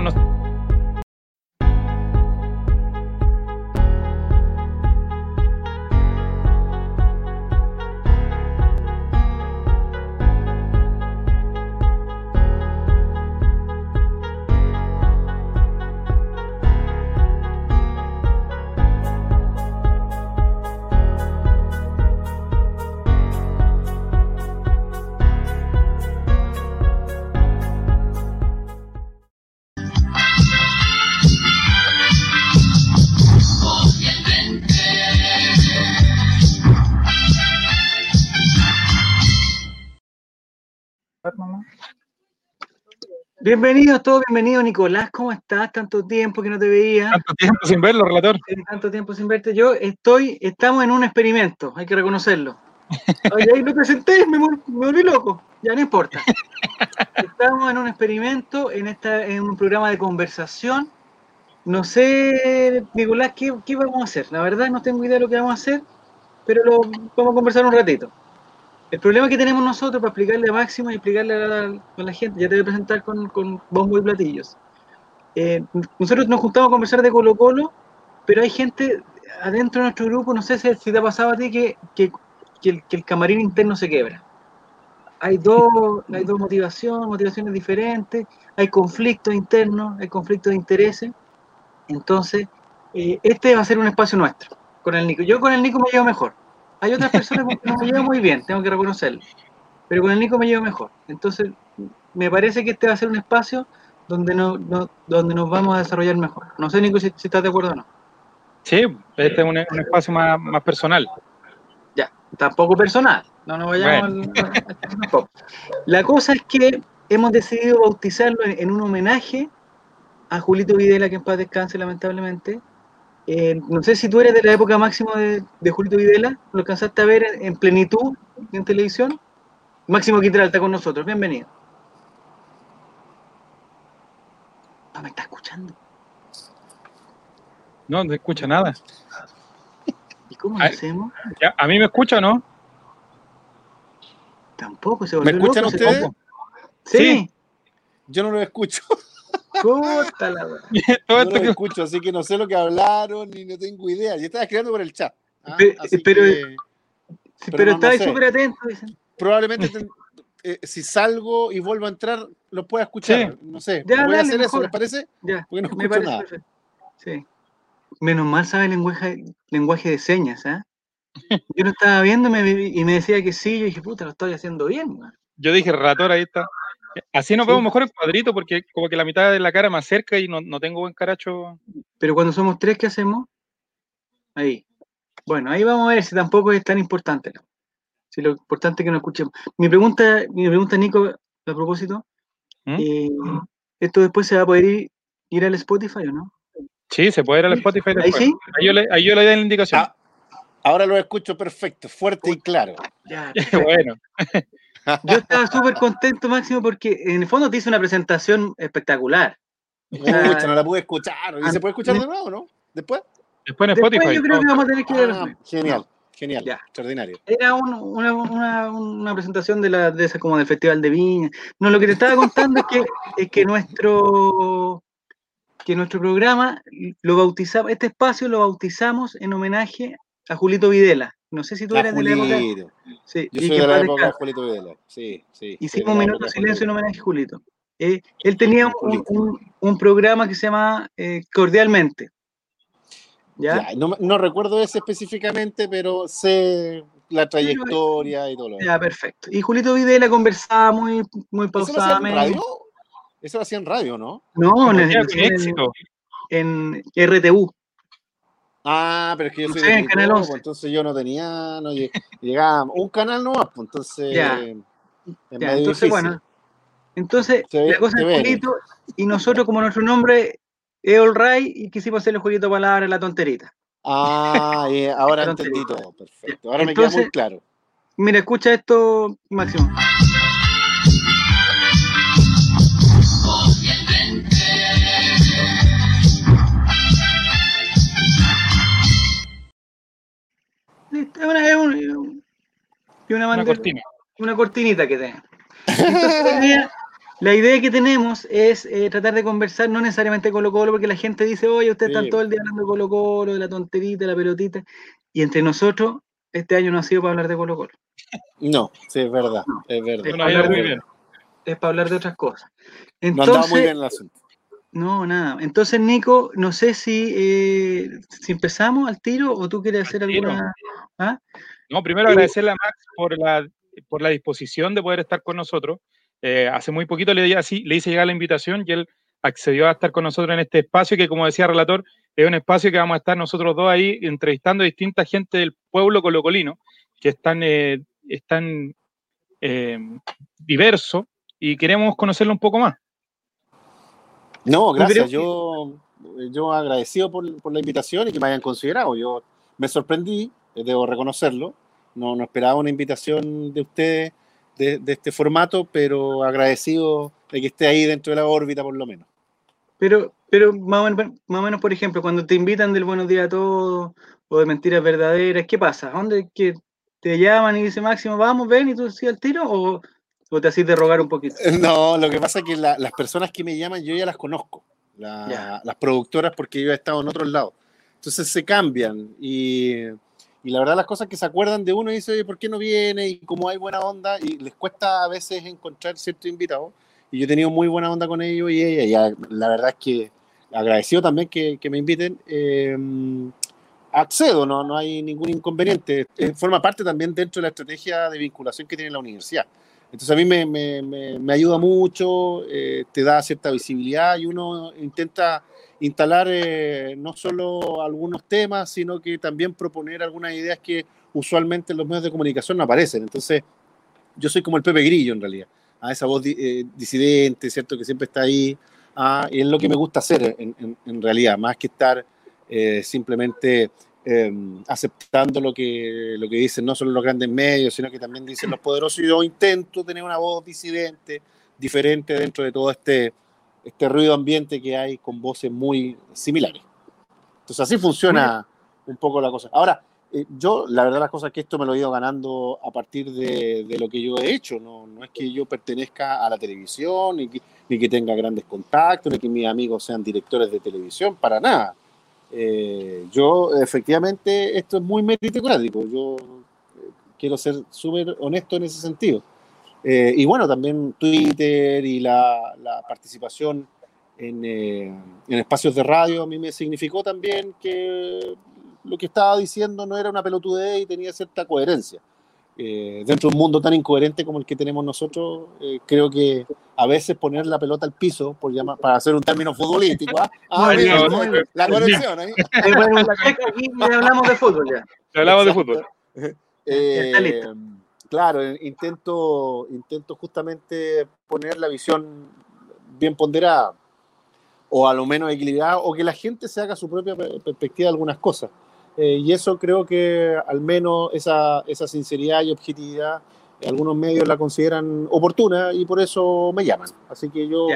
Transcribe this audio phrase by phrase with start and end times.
[0.00, 0.39] unos
[43.50, 45.72] Bienvenidos todos, bienvenido Nicolás, ¿cómo estás?
[45.72, 47.10] Tanto tiempo que no te veía.
[47.10, 48.38] Tanto tiempo sin verlo, relator.
[48.70, 49.52] tanto tiempo sin verte.
[49.52, 52.56] Yo estoy, estamos en un experimento, hay que reconocerlo.
[53.34, 56.22] Oye, ahí lo presenté, me, me volví loco, ya no importa.
[57.16, 60.88] Estamos en un experimento, en, esta, en un programa de conversación.
[61.64, 64.26] No sé, Nicolás, ¿qué, ¿qué, vamos a hacer?
[64.30, 65.82] La verdad no tengo idea de lo que vamos a hacer,
[66.46, 66.82] pero lo
[67.16, 68.12] vamos a conversar un ratito.
[68.90, 72.48] El problema que tenemos nosotros para explicarle a Máximo y explicarle a la, gente, ya
[72.48, 74.56] te voy a presentar con, con bombo y platillos.
[75.36, 75.62] Eh,
[75.98, 77.72] nosotros nos juntamos a conversar de Colo Colo,
[78.26, 79.00] pero hay gente
[79.42, 82.10] adentro de nuestro grupo, no sé si, te ha pasado a ti, que, que,
[82.64, 84.24] el, que, el, camarín interno se quebra.
[85.20, 85.68] Hay dos,
[86.12, 91.12] hay dos motivaciones, motivaciones diferentes, hay conflictos internos, hay conflictos de intereses.
[91.86, 92.48] Entonces,
[92.92, 95.22] eh, este va a ser un espacio nuestro, con el Nico.
[95.22, 96.32] Yo con el Nico me llevo mejor
[96.80, 99.20] hay otras personas con que no me llevo muy bien, tengo que reconocerlo.
[99.88, 100.90] Pero con el Nico me llevo mejor.
[101.08, 101.50] Entonces,
[102.14, 103.66] me parece que este va a ser un espacio
[104.08, 104.58] donde, no,
[105.06, 106.46] donde nos vamos a desarrollar mejor.
[106.58, 107.86] No sé, Nico, si, estás de acuerdo o no.
[108.62, 108.82] Sí,
[109.16, 111.08] este es un, espacio más, más, personal.
[111.94, 113.24] Ya, tampoco personal.
[113.46, 115.28] No nos vayamos al,
[115.86, 119.48] La cosa es que hemos decidido bautizarlo en, un homenaje
[120.28, 122.60] a Julito Videla, que en paz descanse lamentablemente,
[123.32, 126.58] eh, no sé si tú eres de la época máxima de, de Julito Videla, ¿lo
[126.58, 128.16] alcanzaste a ver en, plenitud
[128.50, 129.20] en televisión?
[129.86, 131.46] Máximo Quintral está con nosotros, bienvenido.
[134.92, 135.72] No me está escuchando.
[137.86, 138.74] No, no escucha nada.
[140.28, 141.12] ¿Y cómo lo hacemos?
[141.56, 142.42] ¿A mí me escucha o no?
[144.56, 146.08] Tampoco se ¿Me escuchan ustedes?
[146.84, 147.30] sí.
[148.08, 148.82] Yo no lo escucho.
[149.62, 150.46] Puta la
[151.08, 154.16] No lo escucho, así que no sé lo que hablaron ni no tengo idea.
[154.16, 155.14] Yo estaba escribiendo por el chat.
[155.44, 155.56] ¿ah?
[156.04, 156.22] pero,
[157.56, 158.58] pero, estaba súper atento.
[159.16, 159.70] Probablemente
[160.42, 163.36] eh, si salgo y vuelvo a entrar, lo pueda escuchar.
[163.42, 163.84] No sé.
[163.84, 165.08] voy a hacer eso, ¿les parece?
[165.22, 166.24] Ya, Porque no escucho nada.
[166.96, 167.26] Sí.
[168.00, 170.62] Menos mal sabe lenguaje, lenguaje de señas, ¿eh?
[171.56, 174.66] Yo lo estaba viendo y me decía que sí, yo dije, puta, lo estoy haciendo
[174.66, 175.00] bien.
[175.36, 176.46] Yo dije, relator, ahí está.
[177.12, 179.86] Así nos vemos mejor en cuadrito porque como que la mitad de la cara más
[179.86, 181.58] cerca y no, no tengo buen caracho.
[181.98, 183.26] Pero cuando somos tres, ¿qué hacemos?
[184.34, 184.64] Ahí.
[185.26, 187.32] Bueno, ahí vamos a ver si tampoco es tan importante.
[188.08, 189.32] Si lo importante es que nos escuchemos.
[189.56, 192.04] Mi pregunta, mi pregunta Nico, a propósito,
[192.64, 192.76] ¿Mm?
[192.80, 193.08] eh,
[193.78, 194.90] ¿esto después se va a poder ir,
[195.30, 196.32] ir, al Spotify o no?
[196.90, 198.34] Sí, se puede ir al Spotify ¿Ahí sí?
[198.58, 199.80] Ahí yo le, ahí yo le doy la indicación.
[199.80, 199.94] Ah,
[200.64, 202.74] ahora lo escucho perfecto, fuerte y claro.
[203.04, 203.32] Ya,
[203.64, 203.94] bueno.
[205.04, 209.38] Yo estaba súper contento, Máximo, porque en el fondo te hice una presentación espectacular.
[209.90, 211.14] no la pude escuchar.
[211.46, 212.46] ¿Y se puede escuchar de nuevo, no?
[212.72, 213.02] ¿Después?
[213.46, 214.14] Después en Spotify.
[214.14, 217.18] yo creo que vamos a tener que ah, Genial, genial, extraordinario.
[217.26, 217.78] Era una,
[218.12, 221.30] una, una, presentación de, la, de esa como del Festival de Viña.
[221.58, 222.84] No, lo que te estaba contando es que,
[223.16, 224.82] es que nuestro
[225.64, 226.62] que nuestro programa
[227.02, 229.96] lo bautizamos, este espacio lo bautizamos en homenaje
[230.28, 231.16] a Julito Videla.
[231.30, 232.72] No sé si tú eres de la época.
[233.04, 234.76] Sí, Yo soy de la época de Julito Videla.
[234.86, 235.56] Sí, sí.
[235.60, 237.42] Hicimos un minuto de silencio en homenaje a Julito.
[237.78, 238.70] Eh, él tenía
[239.60, 242.10] un, programa que se llama eh, Cordialmente.
[243.36, 243.68] ¿Ya?
[243.74, 248.66] no, no, recuerdo ese específicamente, pero sé la trayectoria y todo lo demás.
[248.66, 249.30] Ya, perfecto.
[249.32, 252.18] Y Julito Videla conversaba muy, muy pausadamente.
[252.20, 252.42] ¿Eso lo hacía en radio?
[253.22, 254.24] Eso lo hacía en radio, ¿no?
[254.34, 254.80] No, en,
[256.30, 257.54] en, en RTU.
[258.64, 260.28] Ah, pero es que yo soy de canal 11.
[260.28, 261.70] Pues, entonces yo no tenía, no
[262.20, 264.40] llegaba un canal nomás, pues entonces ya.
[265.30, 266.20] ya entonces bueno,
[266.94, 268.54] entonces la cosa es jueguito
[268.96, 270.40] y nosotros como nuestro nombre
[270.82, 273.54] es All Right y quisimos hacer el jueguito de palabras la tonterita.
[273.82, 274.68] Ah,
[274.98, 276.52] ahora entendí todo, perfecto.
[276.52, 277.42] Ahora me queda muy claro.
[277.96, 279.70] Mira, escucha esto, Máximo.
[291.20, 293.82] Es una, es una, una, cortina.
[294.18, 295.18] una cortinita que tengo.
[297.20, 300.96] la idea que tenemos es eh, tratar de conversar, no necesariamente Colo Colo, porque la
[300.96, 304.04] gente dice, oye, ustedes están todo el día hablando de Colo Colo, de la tonterita,
[304.04, 304.64] de la pelotita,
[305.12, 305.96] y entre nosotros,
[306.32, 307.72] este año no ha sido para hablar de Colo Colo.
[308.38, 310.06] No, sí, es verdad, es verdad.
[310.06, 310.12] Es,
[311.58, 312.50] para hablar, de, otras cosas.
[313.00, 314.19] Entonces, no muy bien el asunto.
[314.72, 315.38] No, nada.
[315.40, 320.52] Entonces, Nico, no sé si, eh, si empezamos al tiro o tú quieres hacer alguna...
[320.98, 321.18] ¿Ah?
[321.68, 323.48] No, primero agradecerle a Max por la,
[323.88, 325.78] por la disposición de poder estar con nosotros.
[326.22, 328.88] Eh, hace muy poquito le, así, le hice llegar la invitación y él
[329.22, 331.84] accedió a estar con nosotros en este espacio que, como decía el relator,
[332.16, 335.56] es un espacio que vamos a estar nosotros dos ahí entrevistando a distinta gente del
[335.70, 336.58] pueblo colocolino,
[337.00, 338.74] que están, eh, están
[339.40, 339.78] eh,
[340.38, 341.08] diverso
[341.38, 342.74] y queremos conocerlo un poco más.
[344.44, 345.10] No, gracias.
[345.10, 345.72] Yo,
[346.30, 348.96] yo agradecido por, por, la invitación y que me hayan considerado.
[348.96, 349.22] Yo
[349.58, 351.54] me sorprendí, debo reconocerlo.
[351.94, 354.12] No, no esperaba una invitación de ustedes
[354.60, 358.86] de, este formato, pero agradecido de que esté ahí dentro de la órbita por lo
[358.86, 359.06] menos.
[359.78, 363.08] Pero, pero más, o menos, más o menos, por ejemplo, cuando te invitan del buenos
[363.08, 363.92] días a todos
[364.28, 365.90] o de mentiras verdaderas, ¿qué pasa?
[365.90, 366.54] ¿Dónde que
[367.00, 369.44] te llaman y dice Máximo, vamos, ven y tú sí al tiro?
[369.50, 369.80] ¿O,
[370.38, 371.36] te haces de rogar un poquito?
[371.60, 374.62] No, lo que pasa es que las personas que me llaman yo ya las conozco,
[374.98, 377.54] las productoras, porque yo he estado en otros lados.
[377.96, 379.88] Entonces se cambian y
[380.42, 382.48] y la verdad las cosas que se acuerdan de uno y dice, oye, ¿por qué
[382.48, 383.08] no viene?
[383.08, 386.72] Y como hay buena onda, y les cuesta a veces encontrar ciertos invitados.
[387.10, 390.12] Y yo he tenido muy buena onda con ellos y ella, la verdad es que
[390.52, 392.18] agradecido también que, que me inviten.
[392.26, 392.76] Eh,
[393.92, 396.06] accedo, no, no hay ningún inconveniente.
[396.16, 399.46] Eh, forma parte también dentro de la estrategia de vinculación que tiene la universidad.
[399.92, 404.72] Entonces a mí me, me, me, ayuda mucho, eh, te da cierta visibilidad y uno
[404.76, 405.42] intenta
[405.80, 411.78] instalar eh, no solo algunos temas, sino que también proponer algunas ideas que usualmente en
[411.78, 413.02] los medios de comunicación no aparecen.
[413.02, 413.42] Entonces,
[414.14, 415.48] yo soy como el Pepe Grillo en realidad,
[415.80, 417.76] a esa voz eh, disidente, ¿cierto?
[417.76, 418.56] Que siempre está ahí,
[418.94, 422.04] ah, y es lo que me gusta hacer en, en, realidad, más que estar
[422.82, 423.70] simplemente
[424.04, 428.24] em, aceptando lo que, lo que dicen no solo los grandes medios, sino que también
[428.24, 429.04] dicen los poderosos.
[429.04, 431.22] Yo intento tener una voz disidente,
[431.58, 433.12] diferente dentro de todo este
[433.64, 436.62] este ruido ambiente que hay con voces muy similares.
[437.40, 438.46] Entonces así funciona
[438.86, 439.48] un poco la cosa.
[439.52, 439.82] Ahora,
[440.12, 442.70] eh, yo la verdad las cosas es que esto me lo he ido ganando a
[442.70, 444.58] partir de, lo que yo he hecho.
[444.58, 448.44] No, no, es que yo pertenezca a la televisión, ni que, ni que, tenga grandes
[448.44, 451.74] contactos, ni que mis amigos sean directores de televisión, para nada.
[452.32, 455.84] Eh, yo efectivamente esto es muy meritocrático.
[455.86, 459.22] Yo eh, quiero ser súper honesto en ese sentido.
[459.82, 462.54] Eh, y bueno, también Twitter y la,
[462.86, 463.66] participación
[464.18, 464.94] en, eh,
[465.28, 468.34] en, espacios de radio a mí me significó también que
[468.84, 472.00] lo que estaba diciendo no era una pelotudez y tenía cierta coherencia.
[472.56, 475.48] Eh, dentro de un mundo tan incoherente como el que tenemos nosotros,
[475.86, 479.54] creo que a veces poner la pelota al piso, por llamar, para hacer un término
[479.54, 480.30] futbolístico, ¿ah?
[480.50, 480.74] ah
[481.54, 482.18] la conexión.
[482.18, 482.32] ahí.
[482.52, 482.74] Aquí
[483.80, 484.84] hablamos de fútbol ya.
[485.14, 485.86] Hablamos de fútbol.
[486.66, 487.54] Está listo
[488.10, 492.28] claro, intento, intento justamente poner la visión
[492.98, 493.72] bien ponderada,
[494.68, 497.90] o a lo menos equilibrada, o que la gente se haga su propia perspectiva de
[497.90, 498.50] algunas cosas.
[498.96, 503.22] Eh, y eso creo que al menos esa, esa sinceridad y objetividad,
[503.66, 506.88] algunos medios la consideran oportuna y por eso me llaman.
[507.08, 507.68] Así que yo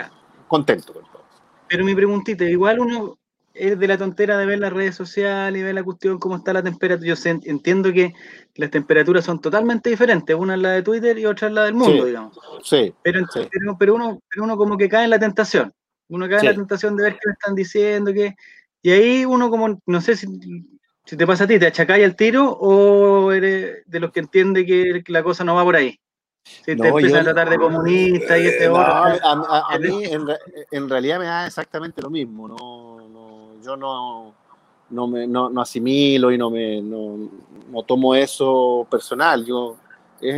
[0.49, 1.25] contento con todo.
[1.69, 3.19] Pero mi preguntita, igual uno
[3.55, 6.53] es de la tontera de ver las redes sociales y ver la cuestión, cómo está
[6.53, 7.15] la temperatura.
[7.15, 8.13] Yo entiendo que
[8.56, 10.35] las temperaturas son totalmente diferentes.
[10.37, 12.39] Una es la de Twitter y otra es la del mundo, digamos.
[12.65, 12.93] Sí.
[13.03, 13.25] Pero,
[13.79, 15.73] Pero, uno, pero uno como que cae en la tentación.
[16.09, 18.35] Uno cae en la tentación de ver qué me están diciendo, qué.
[18.83, 20.27] Y ahí uno como, no sé si,
[21.05, 24.65] si te pasa a ti, ¿te achacáis al tiro o eres de los que entiende
[24.65, 25.99] que la cosa no va por ahí?
[26.44, 28.82] Si te empiezan a tratar de comunista y este otro.
[28.82, 30.27] A, mí en,
[30.70, 32.49] en, realidad me da exactamente lo mismo.
[32.49, 34.34] No, yo no,
[34.91, 37.31] no, me, no, no asimilo y no, me, no,
[37.69, 39.44] no tomo eso personal.
[39.44, 39.77] Yo,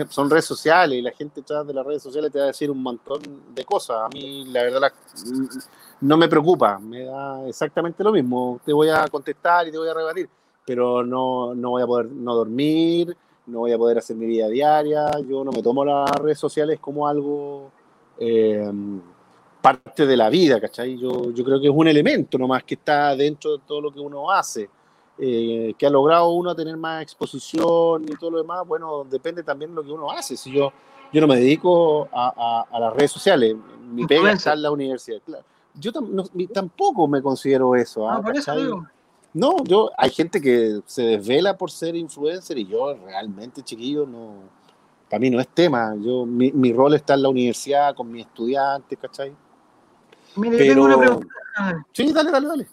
[0.09, 2.71] son redes sociales y la gente detrás de las redes sociales te va a decir
[2.71, 3.21] un montón
[3.55, 3.99] de cosas.
[4.05, 4.93] A mí, la verdad,
[6.01, 8.61] no me preocupa, me da exactamente lo mismo.
[8.65, 10.29] Te voy a contestar y te voy a rebatir,
[10.67, 14.49] pero no, no voy a poder no dormir, no voy a poder hacer mi vida
[14.49, 15.09] diaria.
[15.29, 17.71] Yo no me tomo las redes sociales como algo.
[18.19, 18.71] Eh,
[19.67, 20.97] parte de la vida, ¿cachai?
[20.97, 23.99] Yo, yo creo que es un elemento nomás que está dentro de todo lo que
[23.99, 24.71] uno hace,
[25.19, 29.73] eh, que ha logrado uno tener más exposición y todo lo demás, bueno, depende también
[29.73, 30.37] de lo que uno hace.
[30.37, 30.73] Si yo,
[31.13, 33.57] yo no me dedico a, a, las redes sociales,
[33.91, 35.45] mi pega está en la universidad, claro.
[35.75, 35.91] Yo
[36.55, 38.09] tampoco me considero eso.
[38.09, 38.23] ¿ah?
[38.25, 38.91] Ah,
[39.37, 44.45] no, yo, hay gente que se desvela por ser influencer y yo realmente, chiquillo, no,
[45.11, 45.95] para mí no es tema.
[46.01, 49.35] Yo, mi, mi, rol está en la universidad con mis estudiantes, ¿cachai?
[50.37, 50.65] Mire, Pero...
[50.65, 51.35] yo tengo una pregunta.
[51.93, 52.67] Sí, dale, dale, dale.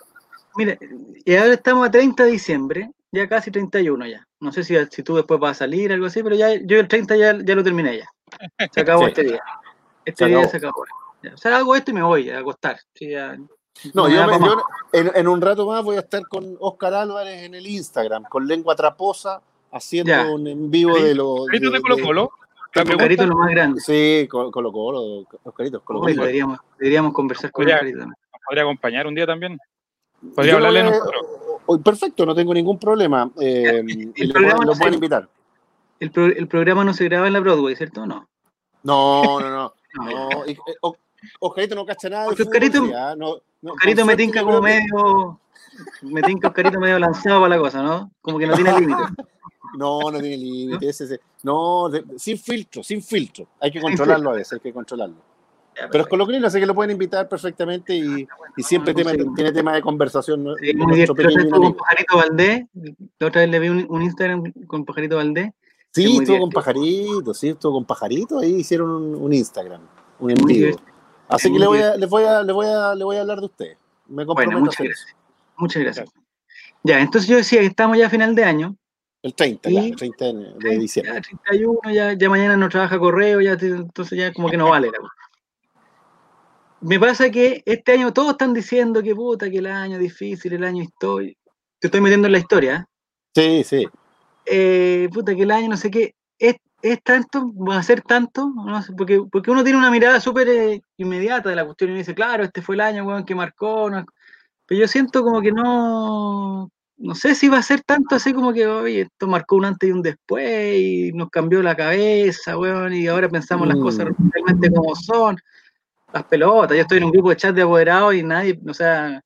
[0.56, 0.80] Mire,
[1.26, 4.26] y ahora estamos a 30 de diciembre, ya casi 31 ya.
[4.40, 6.88] No sé si, si tú después vas a salir, algo así, pero ya yo el
[6.88, 8.10] 30 ya, ya lo terminé ya.
[8.72, 9.10] Se acabó sí.
[9.10, 9.44] este día.
[10.06, 10.52] Este se día acabó.
[10.52, 10.86] se acabó.
[11.24, 11.34] Ya.
[11.34, 12.80] O sea, hago esto y me voy a acostar.
[12.94, 13.38] Sí, ya,
[13.94, 14.64] no, yo, me, yo
[14.94, 18.48] en, en, un rato más voy a estar con Oscar Álvarez en el Instagram, con
[18.48, 20.32] lengua traposa, haciendo ya.
[20.32, 21.48] un en vivo de los.
[21.48, 22.32] ¿Carito de, de Colo Colo?
[22.76, 23.82] Oscarito lo más grande.
[23.82, 26.14] Sí, Colo Colo, Oscarito, Colo Colo.
[26.14, 28.06] Deberíamos, deberíamos conversar con podría, Oscarito.
[28.46, 29.58] Podría acompañar un día también.
[30.36, 31.26] Podría hablarle a nosotros.
[31.84, 33.30] Perfecto, no tengo ningún problema.
[33.40, 35.30] Eh, el, el programa lo pueden invitar.
[36.00, 38.06] El, pro, el, programa no se graba en la Broadway, ¿cierto?
[38.06, 38.28] No.
[38.84, 39.74] No, no, no.
[39.94, 40.46] no.
[40.48, 40.96] Y, o,
[41.40, 42.28] Oscarito no cacha nada.
[42.28, 45.40] Oscarito, ya, no, no, Oscarito me tinca como medio.
[46.04, 48.12] Me tinca Oscarito medio lanzado para la cosa, ¿no?
[48.22, 49.02] Como que no tiene límite.
[49.78, 50.90] No, no tiene límite.
[50.90, 51.20] Ese, ese.
[51.42, 53.48] No, de, sin filtro, sin filtro.
[53.60, 55.16] Hay que controlarlo a veces, hay que controlarlo.
[55.76, 58.28] Ya, pero es colocrino, así que lo pueden invitar perfectamente y,
[58.58, 60.44] y siempre tema, tiene tema de conversación.
[60.44, 60.56] ¿no?
[60.58, 61.08] Sí, muy bien.
[61.08, 62.66] con Pajarito Valdés,
[63.18, 65.52] la otra vez le vi un, un Instagram con Pajarito Valdés.
[65.90, 69.82] Sí, estuvo con Pajarito, sí, estuvo con Pajarito, ahí hicieron un, un Instagram,
[70.20, 70.78] un en vivo.
[71.36, 73.40] Así que le voy, a, les voy, a, les voy, a, les voy a hablar
[73.40, 73.78] de usted.
[74.08, 75.16] Me bueno, muchas gracias.
[75.58, 76.10] Muchas gracias.
[76.84, 78.76] Ya, entonces yo decía que estamos ya a final de año.
[79.22, 81.14] El 30, y, ya, el 30 de, de diciembre.
[81.16, 84.92] Ya, 31, ya, ya mañana no trabaja correo, ya entonces ya como que no vale
[84.92, 85.14] la cosa
[86.84, 90.64] me pasa que este año todos están diciendo que puta, que el año difícil, el
[90.64, 91.40] año histórico.
[91.80, 92.88] Te estoy metiendo en la historia.
[93.36, 93.64] ¿eh?
[93.64, 93.88] Sí, sí.
[94.46, 96.14] Eh, puta, que el año no sé qué.
[96.38, 97.52] ¿Es, es tanto?
[97.56, 98.52] ¿Va a ser tanto?
[98.54, 101.96] No sé, porque, porque uno tiene una mirada súper eh, inmediata de la cuestión y
[101.96, 103.90] dice, claro, este fue el año weón, que marcó.
[103.90, 104.06] No.
[104.66, 106.70] Pero yo siento como que no.
[106.98, 109.90] No sé si va a ser tanto así como que, oye, esto marcó un antes
[109.90, 113.72] y un después y nos cambió la cabeza, weón, y ahora pensamos mm.
[113.72, 115.38] las cosas realmente como son
[116.14, 116.76] las pelotas.
[116.76, 119.22] Yo estoy en un grupo de chat de apoderados y nadie, o sea,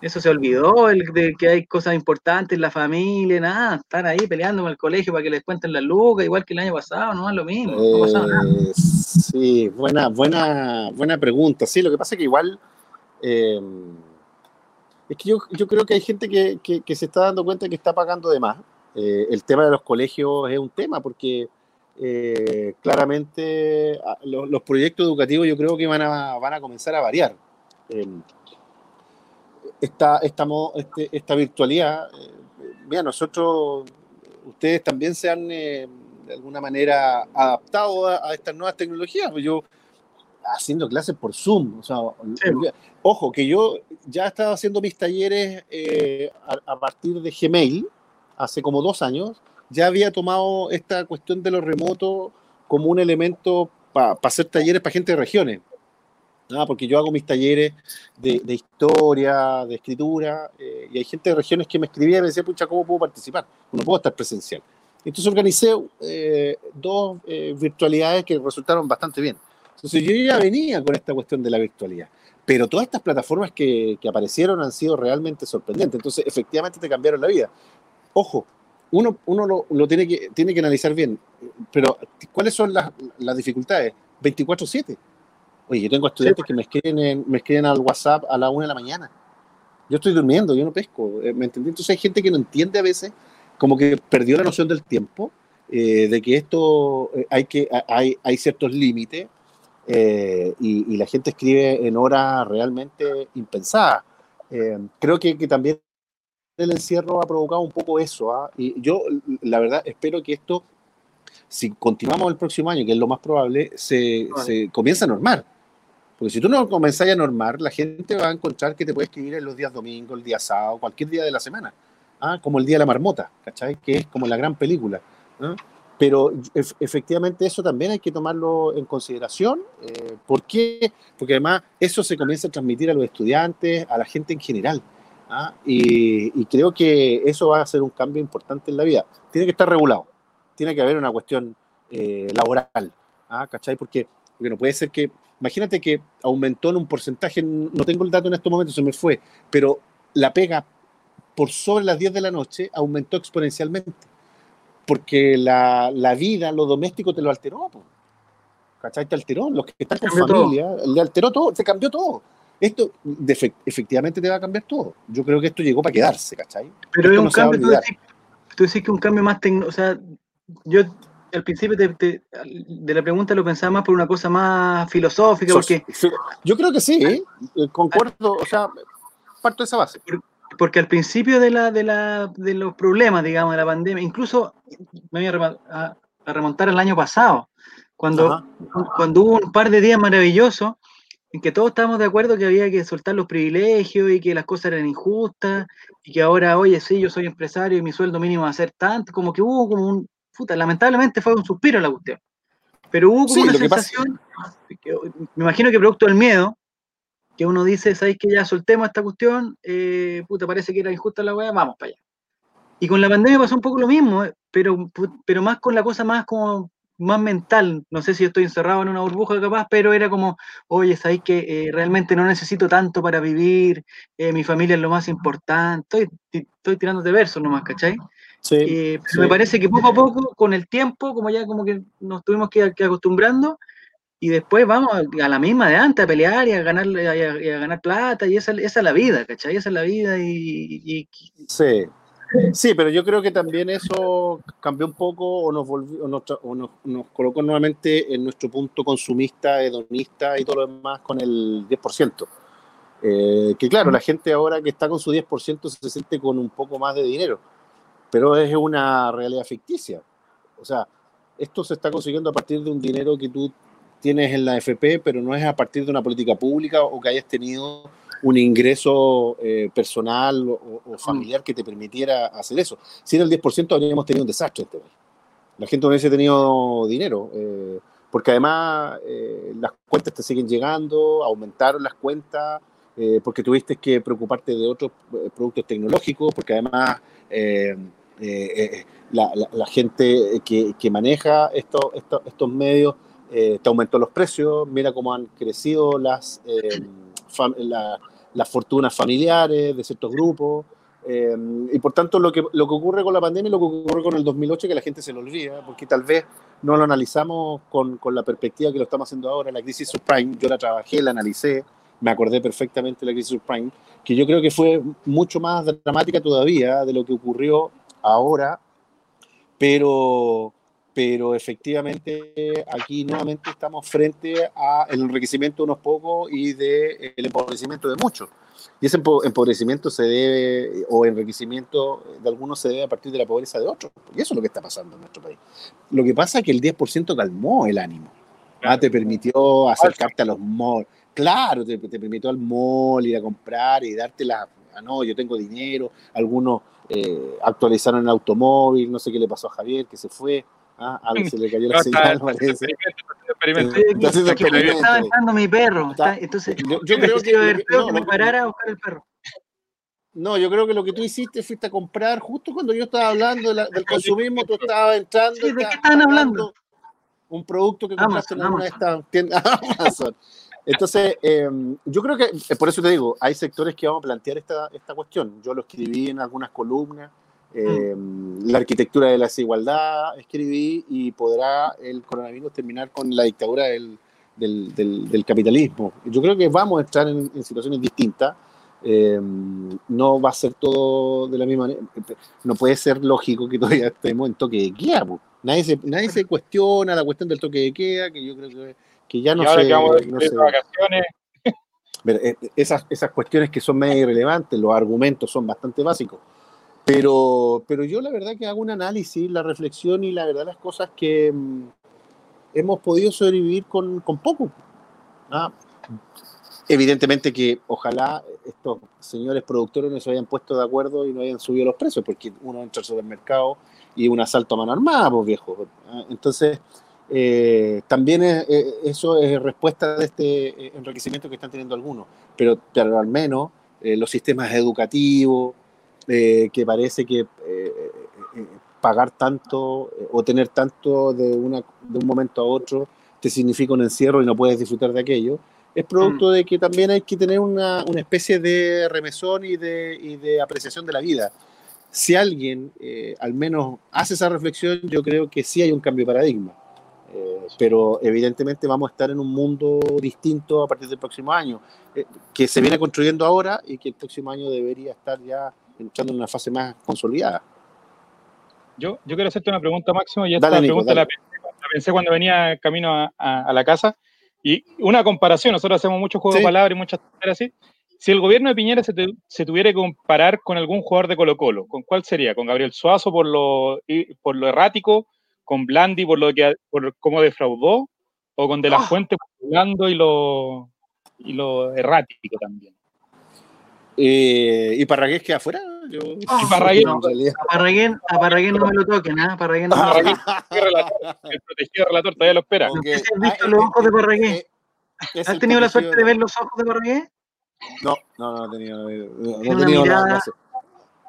[0.00, 4.62] eso se olvidó, el de que hay cosas importantes la familia, nada, están ahí peleando
[4.62, 7.28] con el colegio para que les cuenten la lucas, igual que el año pasado, no
[7.28, 8.06] es lo mismo, no.
[8.06, 11.66] Eh, sí, buena, buena, buena pregunta.
[11.66, 12.58] Sí, lo que pasa es que igual
[13.22, 13.60] eh,
[15.08, 17.74] es que yo, yo, creo que hay gente que, que, se está dando cuenta que
[17.74, 18.58] está pagando de más.
[18.94, 21.48] Eh, el tema de los colegios es un tema porque
[22.82, 27.34] claramente los, los, proyectos educativos yo creo que van a, van a comenzar a variar.
[27.88, 28.06] Eh,
[29.80, 32.32] esta, esta, este, esta virtualidad, eh,
[32.88, 33.84] mira, nosotros,
[34.46, 35.88] ustedes también se han eh,
[36.26, 39.32] de alguna manera adaptado a, a, estas nuevas tecnologías.
[39.36, 39.62] Yo
[40.54, 41.96] haciendo clases por Zoom, o sea,
[42.42, 42.50] sí.
[43.02, 47.86] ojo, que yo ya estaba haciendo mis talleres eh, a, a partir de Gmail
[48.36, 52.32] hace como dos años ya había tomado esta cuestión de lo remoto
[52.68, 55.60] como un elemento para pa hacer talleres para gente de regiones.
[56.50, 57.72] Ah, porque yo hago mis talleres
[58.16, 62.20] de, de historia, de escritura, eh, y hay gente de regiones que me escribía y
[62.20, 63.46] me decía, pucha, ¿cómo puedo participar?
[63.72, 64.62] No puedo estar presencial.
[65.04, 69.36] Entonces organicé eh, dos eh, virtualidades que resultaron bastante bien.
[69.74, 72.08] Entonces yo ya venía con esta cuestión de la virtualidad.
[72.44, 75.98] Pero todas estas plataformas que, que aparecieron han sido realmente sorprendentes.
[75.98, 77.50] Entonces, efectivamente, te cambiaron la vida.
[78.12, 78.46] Ojo,
[78.92, 81.18] uno, uno lo, lo, tiene, que, tiene que analizar bien,
[81.72, 81.98] pero
[82.32, 83.92] ¿cuáles son las, las dificultades?
[84.22, 84.96] 24-7.
[85.68, 86.46] Oye, yo tengo estudiantes sí.
[86.46, 89.10] que me escriben, en, me escriben al WhatsApp a la una de la mañana.
[89.88, 91.70] Yo estoy durmiendo, yo no pesco, eh, ¿me entendí?
[91.70, 93.12] Entonces hay gente que no entiende a veces,
[93.58, 95.30] como que perdió la noción del tiempo,
[95.68, 99.26] eh, de que esto eh, hay, que, hay, hay ciertos límites
[99.86, 104.02] eh, y, y, la gente escribe en horas realmente impensadas.
[104.50, 105.80] Eh, creo que, que, también
[106.56, 108.32] el encierro ha provocado un poco eso.
[108.32, 108.50] ¿ah?
[108.56, 109.02] Y yo,
[109.42, 110.64] la verdad, espero que esto,
[111.48, 115.44] si continuamos el próximo año, que es lo más probable, se, se comience a normar.
[116.18, 119.04] Porque si tú no comenzás a normar, la gente va a encontrar que te puede
[119.04, 121.72] escribir en los días domingo, el día sábado, cualquier día de la semana.
[122.20, 122.38] ¿ah?
[122.42, 123.76] Como el día de la marmota, ¿cachai?
[123.76, 125.00] Que es como la gran película.
[125.40, 125.54] ¿ah?
[125.98, 126.32] Pero
[126.80, 129.60] efectivamente eso también hay que tomarlo en consideración.
[129.82, 130.92] Eh, ¿Por qué?
[131.18, 134.82] Porque además eso se comienza a transmitir a los estudiantes, a la gente en general.
[135.28, 135.54] ¿ah?
[135.64, 139.06] Y, y, creo que eso va a ser un cambio importante en la vida.
[139.30, 140.06] Tiene que estar regulado,
[140.54, 141.56] tiene que haber una cuestión
[141.90, 142.92] eh, laboral,
[143.28, 143.46] ¿ah?
[143.46, 143.76] ¿cachai?
[143.76, 144.06] Porque,
[144.36, 148.28] porque no puede ser que, imagínate que aumentó en un porcentaje, no tengo el dato
[148.28, 149.80] en estos momentos, se me fue, pero
[150.14, 150.64] la pega
[151.34, 153.92] por sobre las 10 de la noche aumentó exponencialmente,
[154.86, 157.70] porque la, la vida, lo doméstico te lo alteró,
[158.80, 159.06] ¿cachai?
[159.06, 160.94] Te alteró, los que están con familia, todo.
[160.94, 162.22] le alteró todo, se cambió todo
[162.60, 164.94] esto de, efectivamente te va a cambiar todo.
[165.08, 166.70] Yo creo que esto llegó para quedarse, ¿cachai?
[166.92, 167.98] Pero es un no cambio, tú decís,
[168.54, 169.98] tú decís, que un cambio más tecnológico, o sea,
[170.64, 170.82] yo
[171.32, 175.84] al principio de la pregunta lo pensaba más por una cosa más filosófica, porque...
[176.44, 177.22] Yo creo que sí, ¿eh?
[177.56, 178.68] Eh, concuerdo, o sea,
[179.42, 180.00] parto de esa base.
[180.58, 184.54] Porque al principio de, la, de, la, de los problemas, digamos, de la pandemia, incluso
[185.10, 187.48] me voy a, remontar al año pasado,
[187.94, 188.44] cuando,
[188.96, 190.74] cuando hubo un par de días maravillosos
[191.32, 194.44] en que todos estábamos de acuerdo que había que soltar los privilegios y que las
[194.44, 195.66] cosas eran injustas
[196.02, 198.72] y que ahora, oye, sí, yo soy empresario y mi sueldo mínimo va a ser
[198.72, 202.20] tanto, como que hubo como un, puta, lamentablemente fue un suspiro la cuestión,
[202.90, 204.20] pero hubo como una sensación,
[205.34, 206.56] me imagino que producto del miedo,
[207.36, 209.56] que uno dice, ¿sabéis que ya soltemos esta cuestión?
[209.62, 212.00] Eh, puta, parece que era injusta la weá, vamos para allá.
[212.80, 214.90] Y con la pandemia pasó un poco lo mismo, eh, pero,
[215.24, 218.88] pero más con la cosa más como más mental, no sé si estoy encerrado en
[218.88, 223.20] una burbuja capaz, pero era como, oye, sabéis que eh, realmente no necesito tanto para
[223.20, 223.84] vivir,
[224.16, 227.98] mi familia es lo más importante, estoy, estoy tirando de versos nomás, ¿cachai?
[228.48, 232.24] Sí, Me parece que poco a poco, con el tiempo, como ya como que nos
[232.24, 233.58] tuvimos que, que acostumbrando,
[234.20, 237.80] y después vamos a la misma de antes, a pelear y a ganar, a, ganar
[237.80, 239.56] plata, y esa, esa, es la vida, ¿cachai?
[239.56, 241.08] Esa es la vida y,
[241.48, 241.86] Sí.
[242.52, 246.70] Sí, pero yo creo que también eso cambió un poco o nos, volvió, o nos,
[246.84, 252.26] nos, colocó nuevamente en nuestro punto consumista, hedonista y todo lo demás con el 10%.
[253.02, 256.50] Eh, que claro, la gente ahora que está con su 10% se siente con un
[256.50, 257.38] poco más de dinero,
[258.16, 260.00] pero es una realidad ficticia.
[260.58, 260.88] O sea,
[261.36, 263.52] esto se está consiguiendo a partir de un dinero que tú
[264.00, 267.10] tienes en la FP, pero no es a partir de una política pública o que
[267.10, 267.82] hayas tenido
[268.22, 272.78] un ingreso eh, personal o, familiar que te permitiera hacer eso.
[273.04, 274.80] Si era el 10%, habríamos tenido un desastre este
[275.58, 277.80] La gente no hubiese tenido dinero, eh,
[278.10, 282.62] porque además eh, las cuentas te siguen llegando, aumentaron las cuentas,
[283.22, 284.90] porque tuviste que preocuparte de otros
[285.34, 286.98] productos tecnológicos, porque además
[288.18, 292.94] la, gente que, que maneja estos, estos medios
[293.30, 296.80] eh, te aumentó los precios, mira cómo han crecido las, eh,
[298.34, 300.64] las fortunas familiares de ciertos grupos.
[301.08, 301.36] Eh,
[301.72, 304.02] y por tanto, lo que, lo que ocurre con la pandemia y lo que ocurre
[304.02, 306.24] con el 2008 que la gente se lo olvida, porque tal vez
[306.62, 309.50] no lo analizamos con, con la perspectiva que lo estamos haciendo ahora.
[309.52, 311.64] La crisis subprime, yo la trabajé, la analicé,
[312.00, 313.70] me acordé perfectamente de la crisis subprime,
[314.04, 317.70] que yo creo que fue mucho más dramática todavía de lo que ocurrió
[318.06, 318.60] ahora,
[319.58, 320.52] pero
[320.94, 327.90] pero efectivamente aquí nuevamente estamos frente al enriquecimiento de unos pocos y del el empobrecimiento
[327.90, 328.30] de muchos.
[328.80, 333.26] Y ese empobrecimiento se debe, o enriquecimiento de algunos se debe a partir de la
[333.26, 333.92] pobreza de otros.
[334.16, 335.36] Y eso es lo que está pasando en nuestro país.
[335.90, 338.10] Lo que pasa es que el 10% calmó el ánimo.
[338.62, 340.86] Ah, te permitió acercarte a los malls.
[341.12, 344.48] Claro, te, te, permitió al mall ir a comprar y darte la...
[344.74, 345.92] Ah, no, yo tengo dinero.
[346.14, 350.44] Algunos eh, actualizaron el automóvil, no sé qué le pasó a Javier, que se fue
[350.78, 352.66] Ah, a ver, se le cayó la señal, parece.
[353.40, 355.92] Estaba entrando mi perro.
[356.18, 359.06] entonces, yo, creo que, no, me parara a buscar el perro.
[360.12, 363.08] No, yo creo que lo que tú hiciste fuiste a comprar justo cuando yo estaba
[363.08, 365.46] hablando del consumismo, tú estabas entrando.
[365.46, 366.54] ¿De qué estaban hablando?
[367.28, 369.42] Un producto que compraste en alguna de estas tiendas
[369.78, 370.16] Amazon.
[370.66, 374.08] Entonces, em, yo creo que, eh, por eso te digo, hay sectores que vamos a
[374.08, 375.40] plantear esta, esta cuestión.
[375.42, 377.10] Yo lo escribí en algunas columnas
[377.58, 377.94] eh,
[378.44, 383.98] la arquitectura de la desigualdad, escribí, y podrá el coronavirus terminar con la dictadura del,
[384.36, 385.92] del, del, capitalismo.
[386.04, 388.36] Yo creo que vamos a estar en, situaciones distintas.
[388.82, 389.18] Eh,
[389.88, 391.80] no va a ser todo de la misma manera.
[392.44, 395.06] No puede ser lógico que todavía estemos en toque de queda.
[395.42, 398.76] Nadie se, nadie se cuestiona la cuestión del toque de queda, que yo creo que,
[399.08, 399.68] que ya no se.
[399.68, 401.06] No se vacaciones.
[402.08, 406.20] Eh, esas, esas cuestiones que son medio irrelevantes, los argumentos son bastante básicos.
[406.84, 410.56] Pero, pero yo la verdad que hago un análisis, la reflexión y la verdad las
[410.56, 411.64] cosas que mm,
[412.54, 414.50] hemos podido sobrevivir con, con poco.
[415.32, 415.50] ¿ah?
[416.68, 421.40] Evidentemente que ojalá estos señores productores no se hayan puesto de acuerdo y no hayan
[421.40, 423.56] subido los precios, porque uno entra al supermercado
[423.96, 425.66] y un asalto a mano armada, pues viejo.
[425.88, 426.04] ¿ah?
[426.08, 426.60] Entonces,
[427.10, 428.22] eh, también
[428.84, 433.50] eso es respuesta de este eh, enriquecimiento que están teniendo algunos, pero, pero al menos
[433.80, 435.54] eh, los sistemas educativos,
[436.08, 438.46] eh, que parece que eh, eh,
[438.80, 442.86] pagar tanto o tener tanto de, una, de un momento a otro
[443.20, 445.40] te significa un encierro y no puedes disfrutar de aquello,
[445.74, 446.32] es producto mm.
[446.32, 450.40] de que también hay que tener una, una especie de remesón y de, y de,
[450.40, 451.32] apreciación de la vida.
[451.90, 452.70] Si alguien
[453.18, 456.54] al menos hace esa reflexión, yo creo que sí hay un cambio de paradigma.
[457.58, 461.60] Pero evidentemente vamos a estar en un mundo distinto a partir del próximo año,
[462.34, 466.18] que se viene construyendo ahora y que el próximo año debería estar ya entrando en
[466.18, 467.42] una fase más consolidada.
[468.78, 471.06] Yo, yo quiero hacerte una pregunta, Máximo, y esta pregunta la,
[471.72, 473.96] pensé, cuando venía camino a, la casa.
[474.42, 477.52] Y una comparación, nosotros hacemos muchos juegos de palabras y muchas cosas así.
[477.98, 481.66] Si el gobierno de Piñera se, tuviera que comparar con algún jugador de Colo Colo,
[481.66, 482.34] ¿con cuál sería?
[482.34, 483.80] ¿Con Gabriel Suazo por lo,
[484.22, 485.06] por lo errático?
[485.46, 487.88] ¿Con Blandi por lo que por cómo defraudó?
[488.34, 488.82] ¿O con De La ah.
[488.82, 490.68] Fuente por lo y lo,
[491.18, 492.74] y lo errático también?
[493.96, 495.60] Eh, ¿Y Parragués queda afuera?
[495.88, 496.00] Yo...
[496.02, 496.48] Oh, a
[497.48, 499.36] Parraguén, no me lo toquen, ¿ah?
[499.38, 500.10] Parraguén no me lo
[501.30, 502.68] El protegido relator todavía lo espera.
[502.72, 502.92] Okay.
[502.94, 504.34] ¿Has visto ah, los ojos de Parraguén?
[504.34, 504.46] Eh,
[505.24, 507.08] ¿Has tenido la suerte de ver los ojos de Parraguén?
[507.82, 508.84] No, no, no he tenido.
[508.84, 510.20] No, no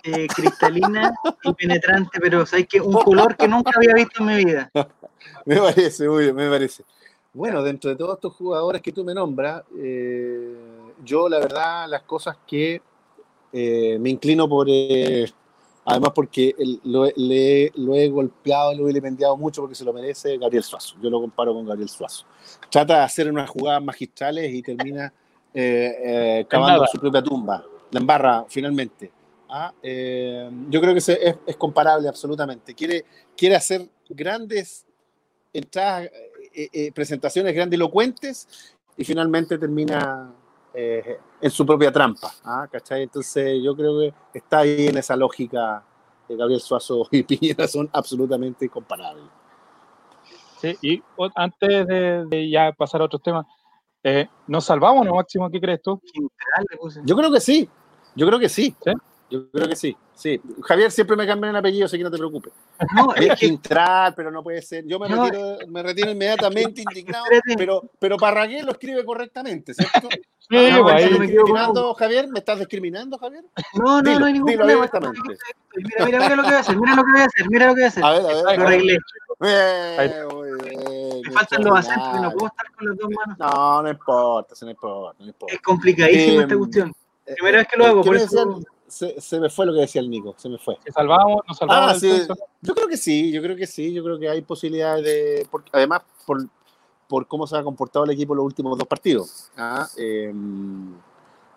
[0.04, 4.46] eh, cristalina y penetrante, pero sabes que un color que nunca había visto en mi
[4.46, 4.72] vida.
[5.46, 6.84] me parece, muy bien, me parece.
[7.34, 10.56] Bueno, dentro de todos estos jugadores que tú me nombras, eh,
[11.04, 12.82] yo la verdad las cosas que
[13.54, 14.68] eh, me inclino por,
[15.86, 20.96] además porque lo, he golpeado, lo he vilipendiado mucho porque se lo merece Gabriel Suazo.
[21.02, 22.26] Yo lo comparo con Gabriel Suazo.
[22.70, 25.14] Trata de hacer unas jugadas magistrales y termina
[25.54, 27.64] eh, cavando su propia tumba.
[27.92, 29.12] La embarra finalmente.
[29.50, 32.74] Ah, yo creo que es, es, comparable absolutamente.
[32.74, 33.06] Quiere,
[33.36, 34.86] quiere hacer grandes
[35.54, 36.10] entradas
[36.54, 40.34] eh, eh, presentaciones grandilocuentes y finalmente termina
[40.74, 42.32] eh, en su propia trampa.
[42.44, 42.68] ¿ah?
[42.92, 45.84] Entonces yo creo que está ahí en esa lógica.
[46.28, 49.26] de Gabriel Suazo y Piñera son absolutamente comparables.
[50.60, 51.04] Sí, y
[51.36, 53.46] antes de, ya pasar a otros temas,
[54.48, 55.52] ¿nos salvamos, no, Máximo?
[55.52, 56.02] ¿Qué crees tú?
[57.04, 57.70] Yo creo que sí,
[58.16, 58.76] yo creo que sí.
[58.84, 58.92] ¿Sí?
[59.30, 60.40] Yo creo que sí, sí.
[60.64, 62.54] Javier siempre me cambia el apellido, así que no te preocupes.
[62.96, 64.86] No, es que entrar, pero no puede ser.
[64.88, 67.26] Yo me, retiro, me retiro inmediatamente indignado,
[67.58, 70.08] pero, pero Parragué lo escribe correctamente, ¿cierto?
[70.50, 72.28] Sí, no, ¿Me estás discriminando, Javier?
[72.30, 73.44] ¿Me estás discriminando, Javier?
[73.74, 74.90] No, no, no hay ningún problema.
[75.76, 77.68] Mira, mira, mira lo que voy a hacer, mira lo que voy a hacer, mira
[77.68, 78.04] lo que voy a hacer.
[78.06, 78.60] A ver, a ver.
[78.60, 78.98] Lo arreglé.
[79.40, 83.38] Me faltan los acentos y no puedo estar con las dos manos.
[83.38, 85.54] No, no importa, no importa, no importa.
[85.54, 86.96] Es complicadísima esta cuestión.
[87.26, 90.34] Primera vez que lo hago, por eso se, me fue lo que decía el Nico,
[90.38, 90.78] se me fue.
[90.84, 91.42] ¿Se salvamos?
[91.48, 91.92] ¿Nos salvamos?
[91.92, 92.28] Ah, sí.
[92.62, 95.48] Yo creo que sí, yo creo que sí, yo creo que hay posibilidades de.
[95.52, 96.48] Porque, además, por,
[97.08, 99.50] por cómo se ha comportado el equipo en los últimos dos partidos.
[99.58, 99.88] ¿ah?
[99.98, 100.94] Em,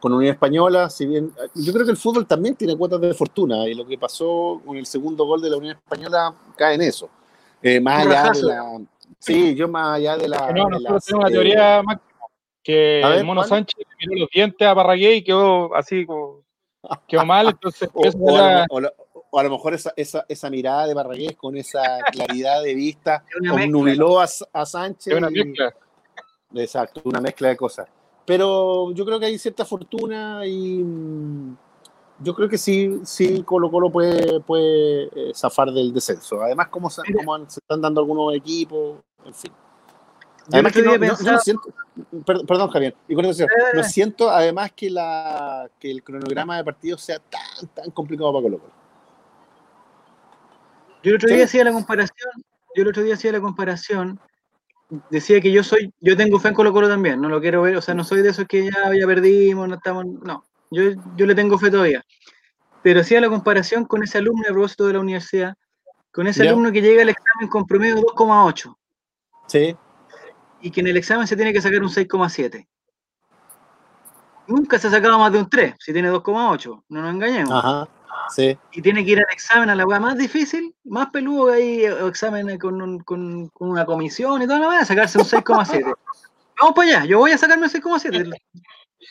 [0.01, 1.33] con Unión Española, si bien.
[1.55, 4.77] Yo creo que el fútbol también tiene cuotas de fortuna y lo que pasó con
[4.77, 7.09] el segundo gol de la Unión Española cae en eso.
[7.63, 8.81] Eh, más allá de la.
[9.19, 10.53] Sí, yo más allá de la.
[10.53, 12.11] No, nosotros tenemos una teoría, Máximo,
[12.63, 16.30] que el Mono Sánchez miró los dientes a Parragué y quedó así como
[17.07, 17.89] quedó mal, entonces...
[17.93, 23.25] o, a lo, mejor esa, esa, esa, mirada de Barragués con esa claridad de vista
[23.53, 25.15] obnubiló a, a Sánchez.
[25.15, 25.73] una mezcla.
[26.55, 27.89] exacto, una mezcla de cosas.
[28.27, 31.57] Pero yo creo que hay cierta fortuna y mm,
[32.21, 36.43] yo creo que sí, sí Colo Colo puede, puede eh, zafar del descenso.
[36.43, 39.53] Además, como se, como se están dando algunos equipos, en fin.
[40.53, 41.75] Además que no, siento,
[42.25, 43.85] perdón, Javier, y con eso, no eh.
[43.85, 48.59] siento además que, la, que el cronograma de partidos sea tan, tan complicado para Colo
[48.59, 48.73] Colo.
[51.03, 52.31] Yo el otro día hacía la comparación,
[52.75, 54.19] yo el otro día hacía la comparación,
[55.11, 57.77] decía que yo soy, yo tengo fe en Colo Colo también, no lo quiero ver,
[57.77, 60.83] o sea, no soy de esos que ya, ya perdimos, no estamos, no, yo,
[61.17, 62.05] yo le tengo fe todavía.
[62.83, 65.55] Pero hacía la comparación con ese alumno a propósito de la universidad,
[66.13, 68.75] con ese alumno que llega al examen con promedio 2,8.
[69.49, 69.77] Sí
[70.61, 72.67] y que en el examen se tiene que sacar un 6,7.
[74.47, 77.53] Nunca se ha sacado más de un 3, si tiene 2,8, no nos engañemos.
[77.53, 77.89] Ajá,
[78.35, 78.59] sí.
[78.73, 81.87] Y tiene que ir al examen a la weá más difícil, más peludo que hay
[81.87, 85.95] o examen con, con, con, una comisión y toda la weá, sacarse un 6,7.
[86.61, 88.33] Vamos para allá, yo voy a sacarme un 6,7.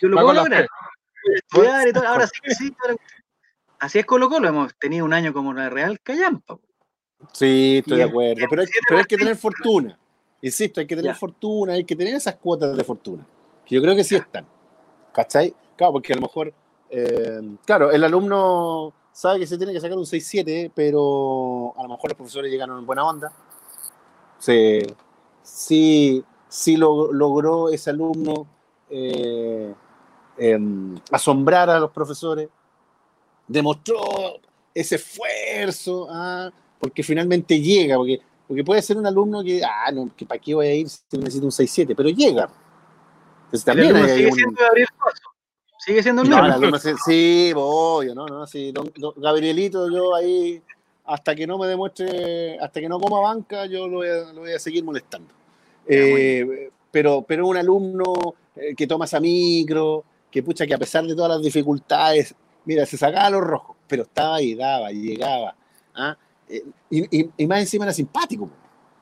[0.01, 0.67] Yo lo puedo lograr.
[1.25, 2.07] Voy a estudiar y todo.
[2.07, 2.75] Ahora sí sí.
[3.79, 6.59] Así es Colo Colo, hemos tenido un año como la Real Callampa.
[7.33, 8.45] Sí, estoy de acuerdo.
[8.49, 9.97] Pero pero hay que tener fortuna.
[10.41, 13.25] Insisto, hay que tener fortuna, hay que tener esas cuotas de fortuna,
[13.65, 14.45] que yo creo que sí están.
[15.11, 15.53] ¿Cachai?
[15.75, 16.53] Claro, porque a lo mejor,
[16.89, 21.89] eh, claro, el alumno sabe que se tiene que sacar un 6-7, pero a lo
[21.89, 23.33] mejor los profesores llegaron en buena onda.
[24.37, 24.81] Sí,
[25.43, 28.47] sí, sí logró ese alumno
[28.89, 29.73] eh,
[30.37, 32.47] em, asombrar a los profesores,
[33.47, 34.39] demostró
[34.73, 36.49] ese esfuerzo, ah,
[36.79, 40.55] porque finalmente llega, porque porque puede ser un alumno que, ah, no, que para qué
[40.55, 42.49] voy a ir si necesito un 6-7, pero llega.
[43.45, 44.87] Entonces también hay sigue siendo Gabriel
[45.77, 46.79] Sigue siendo el mismo.
[47.05, 48.73] sí, voy, no, no, sí.
[49.17, 50.59] Gabrielito, yo ahí,
[51.05, 54.83] hasta que no me demuestre, hasta que no coma banca, yo lo voy a, seguir
[54.83, 55.31] molestando.
[55.85, 61.05] Eh, pero, pero un alumno eh, que toma esa micro, que pucha, que a pesar
[61.05, 62.33] de todas las dificultades,
[62.65, 65.55] mira, se sacaba los rojos, pero estaba ahí, daba, llegaba.
[65.93, 66.17] ¿ah?
[66.49, 66.63] Eh,
[67.37, 68.49] y, más encima era simpático,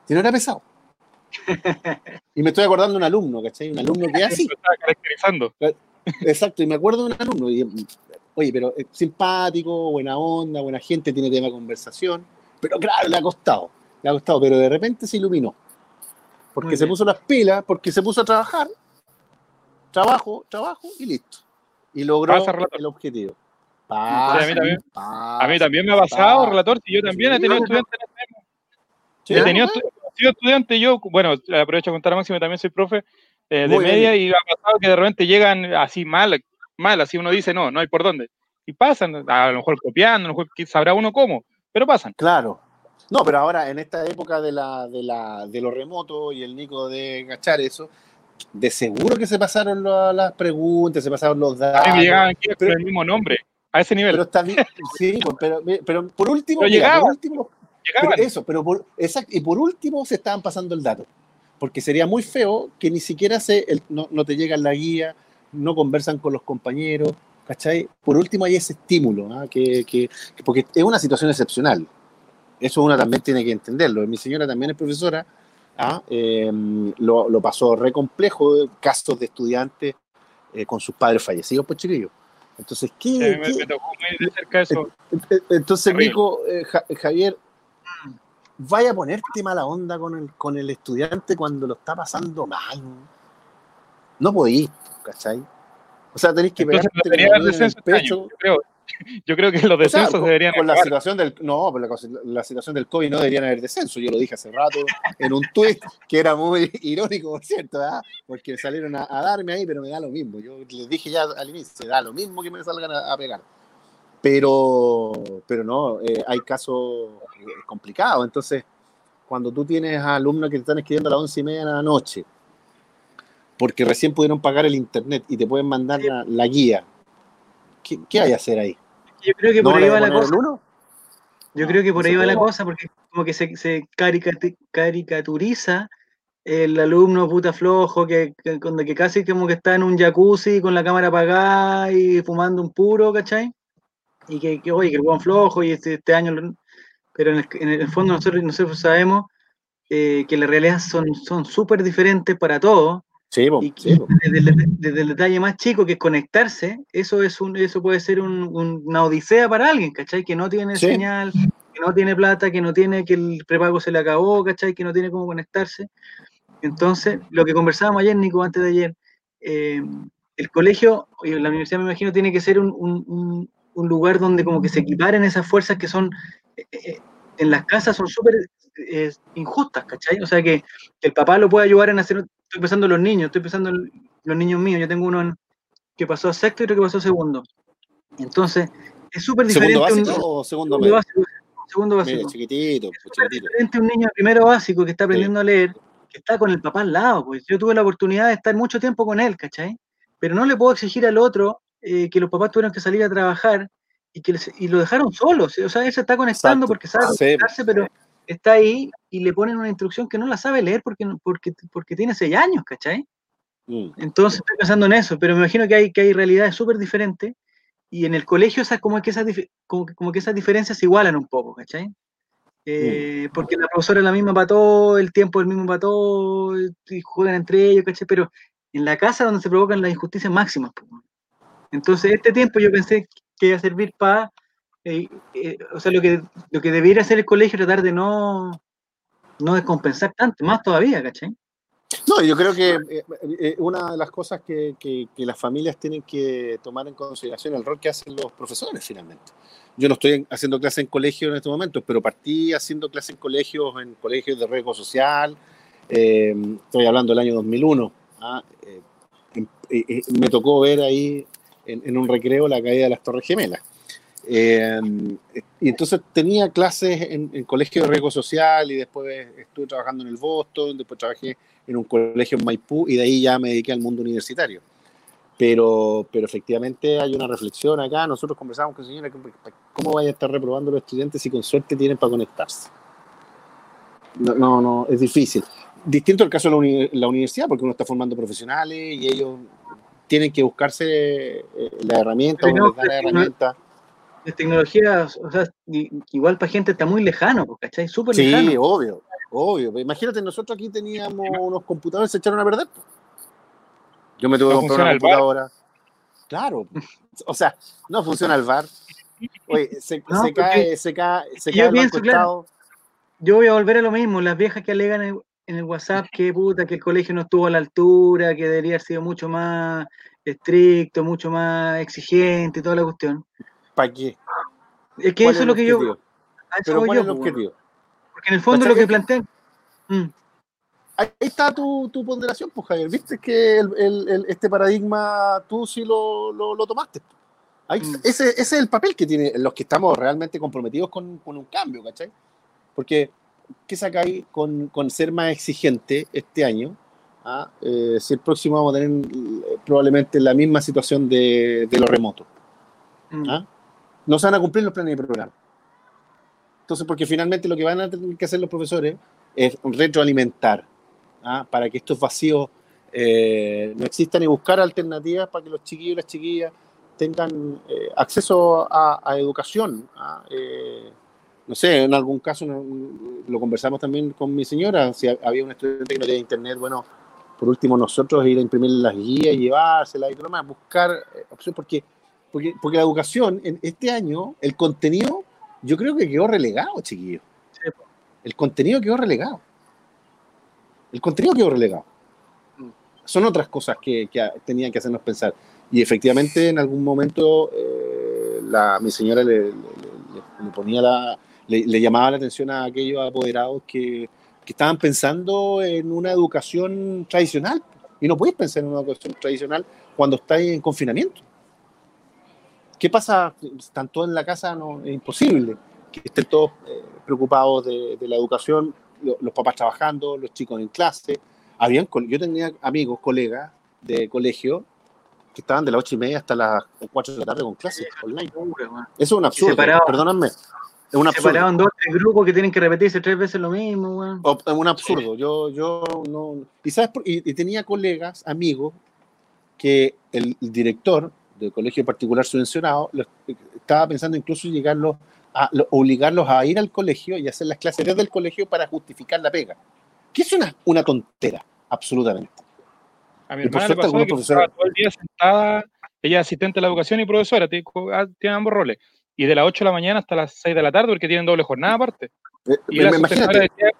[0.05, 0.61] si no era pesado.
[2.35, 3.71] y me estoy acordando de un alumno, ¿cachai?
[3.71, 4.47] Un alumno que así.
[4.79, 5.53] caracterizando.
[6.21, 7.49] Exacto, y me acuerdo de un alumno.
[7.49, 7.65] Y,
[8.35, 12.25] oye, pero es simpático, buena onda, buena gente, tiene tema de conversación.
[12.59, 13.69] Pero claro, le ha costado.
[14.03, 15.55] Le ha costado, pero de repente se iluminó.
[16.53, 18.67] Porque se puso las pilas, porque se puso a trabajar.
[19.91, 21.39] Trabajo, trabajo y listo.
[21.93, 22.35] Y logró
[22.71, 23.35] el objetivo
[23.89, 27.99] a, mí también, me ha pasado, relator, si yo también he tenido estudiantes
[29.27, 29.67] en He tenido
[30.17, 33.03] sido estudiante yo, bueno, aprovecho a contar a Máximo, también soy profe
[33.49, 36.43] eh, de media y ha pasado que de repente llegan así mal,
[36.75, 38.29] mal, así uno dice, no, no hay por dónde.
[38.65, 42.13] Y pasan, a lo mejor copiando, a lo mejor sabrá uno cómo, pero pasan.
[42.13, 42.59] Claro.
[43.09, 46.55] No, pero ahora en esta época de, la, de, la, de lo remoto y el
[46.55, 47.89] Nico de cachar eso,
[48.51, 51.95] de seguro que se pasaron las preguntas, se pasaron los datos.
[51.95, 53.37] me llegaban aquí con el mismo nombre
[53.77, 54.13] a ese nivel.
[54.13, 54.57] Pero está bien,
[54.97, 57.49] sí, pues, pero, pero por último, pero por último
[58.17, 61.05] eso, pero por, exacto, y por último se estaban pasando el dato,
[61.59, 65.15] porque sería muy feo que ni siquiera se, no, no, te llega la guía,
[65.53, 67.13] no conversan con los compañeros,
[67.45, 67.87] ¿cachai?
[68.03, 69.47] Por último hay ese estímulo, ¿ah?
[69.47, 70.09] que, que,
[70.43, 71.87] porque es una situación excepcional,
[72.59, 75.25] eso una también tiene que entenderlo, mi señora también es profesora,
[75.77, 76.01] ¿ah?
[76.09, 79.95] em, lo, lo, pasó re complejo, casos de estudiantes
[80.53, 82.11] eh, con sus padres fallecidos, pues chiquillos.
[82.57, 83.39] Entonces, ¿qué?
[85.49, 86.63] Entonces, dijo eh,
[86.95, 87.37] Javier,
[88.57, 92.81] vaya a ponerte mala onda con el, con el estudiante cuando lo está pasando mal.
[94.19, 94.69] No podís,
[95.03, 95.43] ¿cachai?
[96.13, 98.27] O sea, tenéis que pegarte en el pecho.
[98.39, 98.61] creo.
[99.25, 101.87] Yo creo que los descensos deberían con la situación del no, pero
[102.23, 103.99] la, situación del COVID no deberían haber descenso.
[103.99, 104.79] Yo lo dije hace rato
[105.19, 107.79] en un tweet que era muy irónico, por cierto,
[108.25, 110.39] porque salieron a, darme ahí, pero me da lo mismo.
[110.39, 113.41] Yo les dije ya al inicio, se da lo mismo que me salgan a, pegar.
[114.21, 115.11] Pero,
[115.45, 118.25] pero no, eh, hay casos eh, complicados.
[118.25, 118.63] Entonces,
[119.27, 121.71] cuando tú tienes a alumnos que te están escribiendo a las once y media de
[121.71, 122.25] la noche,
[123.57, 126.83] porque recién pudieron pagar el internet y te pueden mandar la guía
[128.09, 128.77] ¿Qué, hay a hacer ahí?
[129.21, 130.31] Yo creo que por ahí va la cosa.
[131.53, 133.87] Yo creo que por ahí va la cosa, porque como que se, se
[134.71, 135.89] caricaturiza
[136.43, 140.73] el alumno puta flojo, que, que, que, casi como que está en un jacuzzi con
[140.73, 143.51] la cámara apagada y fumando un puro, ¿cachai?
[144.29, 146.55] Y que, que oye, que el buen flojo y este, este año...
[147.13, 149.25] Pero en el, en el, fondo nosotros, nosotros sabemos
[149.89, 155.85] eh, que las realidades son súper diferentes para todos Sí, desde, el, detalle más chico
[155.85, 160.23] que es conectarse, eso es un, eso puede ser una odisea para alguien, ¿cachai?
[160.23, 163.91] Que no tiene señal, que no tiene plata, que no tiene, que el prepago se
[163.91, 164.73] le acabó, ¿cachai?
[164.73, 165.89] Que no tiene cómo conectarse.
[166.61, 168.95] Entonces, lo que conversábamos ayer, Nico, antes de ayer,
[169.41, 169.83] eh,
[170.37, 174.79] el colegio, la universidad me imagino, tiene que ser un, lugar donde como que se
[174.79, 176.09] equiparen esas fuerzas que son,
[176.55, 176.99] eh, eh,
[177.37, 178.33] en las casas son súper
[179.35, 180.19] injustas, ¿cachai?
[180.21, 180.63] O sea, que,
[181.01, 183.91] el papá lo puede ayudar en hacer estoy pensando en los niños, estoy pensando en
[184.23, 184.79] los niños míos.
[184.79, 185.35] Yo tengo uno
[185.95, 187.43] que pasó a sexto y otro que pasó a segundo.
[188.17, 188.69] Entonces,
[189.11, 189.73] es súper diferente.
[189.73, 191.23] ¿Segundo básico o segundo, básico?
[191.67, 192.29] Segundo básico.
[192.29, 193.47] chiquitito, es chiquitito.
[193.47, 195.73] diferente un niño primero básico que está aprendiendo a leer,
[196.09, 197.25] que está con el papá al lado.
[197.25, 199.77] Pues yo tuve la oportunidad de estar mucho tiempo con él, ¿cachai?
[200.19, 203.09] Pero no le puedo exigir al otro eh, que los papás tuvieron que salir a
[203.09, 203.69] trabajar
[204.13, 205.45] y que y lo dejaron solo.
[205.45, 207.87] O sea, él se está conectando porque sabe conectarse, pero
[208.27, 211.95] está ahí y le ponen una instrucción que no la sabe leer porque, porque, porque
[211.95, 213.05] tiene seis años, ¿cachai?
[213.65, 213.89] Mm.
[213.97, 217.33] Entonces estoy pensando en eso, pero me imagino que hay, que hay realidades súper diferentes
[217.89, 219.25] y en el colegio esas, como, que esas,
[219.65, 221.89] como, como que esas diferencias se igualan un poco, ¿cachai?
[222.65, 223.33] Eh, mm.
[223.33, 226.59] porque la profesora es la misma para todo, el tiempo es el mismo para todo,
[226.59, 228.05] y juegan entre ellos, ¿cachai?
[228.05, 228.31] Pero
[228.73, 230.71] en la casa donde se provocan las injusticias máximas.
[231.71, 233.07] Entonces, este tiempo yo pensé
[233.39, 234.31] que iba a servir para
[234.89, 237.91] eh, eh, o sea, lo que, lo que debiera hacer el colegio es tratar de
[237.91, 238.61] no,
[239.39, 241.35] no descompensar tanto, más todavía, ¿cachai?
[242.07, 242.77] No, yo creo que
[243.39, 247.65] eh, una de las cosas que, que, las familias tienen que tomar en consideración el
[247.65, 249.33] rol que hacen los profesores finalmente.
[249.75, 253.17] Yo no estoy haciendo clase en colegio en este momento, pero partí haciendo clase en
[253.17, 255.37] colegios, en colegios de riesgo social.
[255.89, 257.91] estoy hablando del año 2001.
[258.21, 258.41] ¿ah?
[260.19, 261.25] me tocó ver ahí
[261.65, 263.61] en, en, un recreo la caída de las Torres Gemelas.
[264.29, 264.81] Eh,
[265.61, 270.09] y entonces tenía clases en, en, colegio de riesgo social y después estuve trabajando en
[270.09, 273.71] el Boston, después trabajé en un colegio en Maipú y de ahí ya me dediqué
[273.71, 274.61] al mundo universitario.
[275.37, 279.09] Pero, pero efectivamente hay una reflexión acá.Nosotros conversamos con señora,
[279.71, 282.69] ¿cómo vaya a estar reprobando los estudiantes si con suerte tienen para conectarse?
[284.19, 285.43] No, no, no es difícil.
[285.85, 289.37] Distinto el caso de la, universidad, porque uno está formando profesionales y ellos
[290.07, 290.85] tienen que buscarse
[291.39, 291.45] eh,
[291.81, 293.57] la herramienta, o les da la herramienta
[294.27, 295.45] las tecnologías, o sea,
[296.11, 297.87] igual para gente está muy lejano, pues, ¿cachai?
[297.87, 298.51] Súper sí, lejano.
[298.51, 299.79] Sí, obvio, obvio.
[299.79, 302.67] Imagínate, nosotros aquí teníamos unos computadores se echaron a perder.
[304.19, 305.47] Yo me tuve que comprar una computadora.
[306.27, 306.67] Claro.
[307.25, 307.55] O sea,
[307.87, 308.65] no funciona el VAR.
[309.47, 312.45] Oye, se, se cae, se cae, se cae yo pienso, claro,
[313.19, 316.05] yo voy a volver a lo mismo, las viejas que alegan en, en el WhatsApp
[316.11, 319.29] que puta, que el colegio no estuvo a la altura, que debería haber sido mucho
[319.29, 319.87] más
[320.25, 323.25] estricto, mucho más exigente y toda la cuestión.
[323.77, 324.17] ¿Para qué?
[324.97, 325.99] Es que eso es lo que yo.
[326.65, 327.53] ¿Pero cuál es el objetivo?
[328.11, 329.27] Porque en el fondo lo que plantean.
[329.87, 330.05] Mm.
[330.95, 332.89] Ahí está tu, tu, ponderación, pues Javier.
[332.89, 337.03] Viste que el, el, este paradigma tú sí lo, lo, lo tomaste.
[337.67, 337.95] Ahí, mm.
[338.03, 341.45] ese, ese, es el papel que tienen los que estamos realmente comprometidos con, con un
[341.45, 342.11] cambio, ¿cachai?
[342.73, 343.11] Porque,
[343.67, 346.75] ¿qué sacáis con, con ser más exigente este año?
[347.23, 347.51] ¿Ah?
[347.61, 351.85] Eh, si el próximo vamos a tener eh, probablemente la misma situación de, de lo
[351.85, 352.25] remoto.
[353.11, 353.45] Mm.
[354.07, 355.31] No se van a cumplir los planes de programa.
[356.61, 358.95] Entonces, porque finalmente lo que van a tener que hacer los profesores
[359.35, 360.65] es retroalimentar
[361.23, 361.45] ¿ah?
[361.49, 362.49] para que estos vacíos
[362.91, 366.51] eh, no existan y buscar alternativas para que los chiquillos y las chiquillas
[366.97, 369.87] tengan eh, acceso a, a educación.
[369.95, 370.23] ¿ah?
[370.29, 370.91] Eh,
[371.47, 375.93] no sé, en algún caso lo conversamos también con mi señora, si había un estudiante
[375.93, 376.83] que no tenía internet, bueno,
[377.39, 380.91] por último nosotros ir a imprimir las guías, llevárselas y todo buscar
[381.29, 381.83] opciones, porque,
[382.31, 385.23] porque, porque la educación en este año, el contenido,
[385.61, 387.21] yo creo que quedó relegado, chiquillos.
[388.23, 389.39] El contenido quedó relegado.
[390.91, 391.85] El contenido quedó relegado.
[392.57, 392.69] Mm.
[393.05, 395.33] Son otras cosas que, que tenían que hacernos pensar.
[395.71, 402.11] Y efectivamente, en algún momento, eh, la, mi señora le, le, ponía la, le, llamaba
[402.11, 404.09] la atención a aquellos apoderados que,
[404.45, 407.61] que, estaban pensando en una educación tradicional.
[407.99, 411.21] Y no podéis pensar en una educación tradicional cuando estáis en confinamiento.
[412.79, 413.33] ¿Qué pasa?
[413.57, 415.57] Están todos en la casa, no, es imposible
[415.91, 420.67] que estén todos eh, preocupados de, de la educación los papás trabajando, los chicos en
[420.69, 421.19] clase.
[421.57, 424.63] Habían, yo tenía amigos, colegas de colegio
[425.33, 427.87] que estaban de las ocho y media hasta las 4 de la tarde con clases
[428.03, 428.31] online.
[428.31, 430.27] Eso es un absurdo, perdóname.
[430.27, 431.29] Es un absurdo.
[431.29, 434.03] Separaron dos tres grupos que tienen que repetirse tres veces lo mismo.
[434.45, 435.15] Es un absurdo.
[435.15, 436.37] Yo, yo no.
[436.63, 438.73] Y, ¿sabes y, tenía colegas, amigos,
[439.57, 442.89] que el, director del colegio particular subvencionado
[443.55, 444.97] estaba pensando incluso llegarlos
[445.33, 449.19] a obligarlos a ir al colegio y hacer las clases desde el colegio para justificar
[449.19, 449.55] la pega.
[450.11, 452.43] Que es una, una tontera, absolutamente.
[453.27, 455.63] A mi hermana le pasó que todo el día sentada,
[456.01, 458.77] ella es asistente de la educación y profesora, ah, tiene, ambos roles.
[459.15, 461.25] Y de las 8 de la mañana hasta las 6 de la tarde, porque tienen
[461.25, 462.11] doble jornada aparte.
[462.45, 463.71] Eh, y, la sostenedora decía,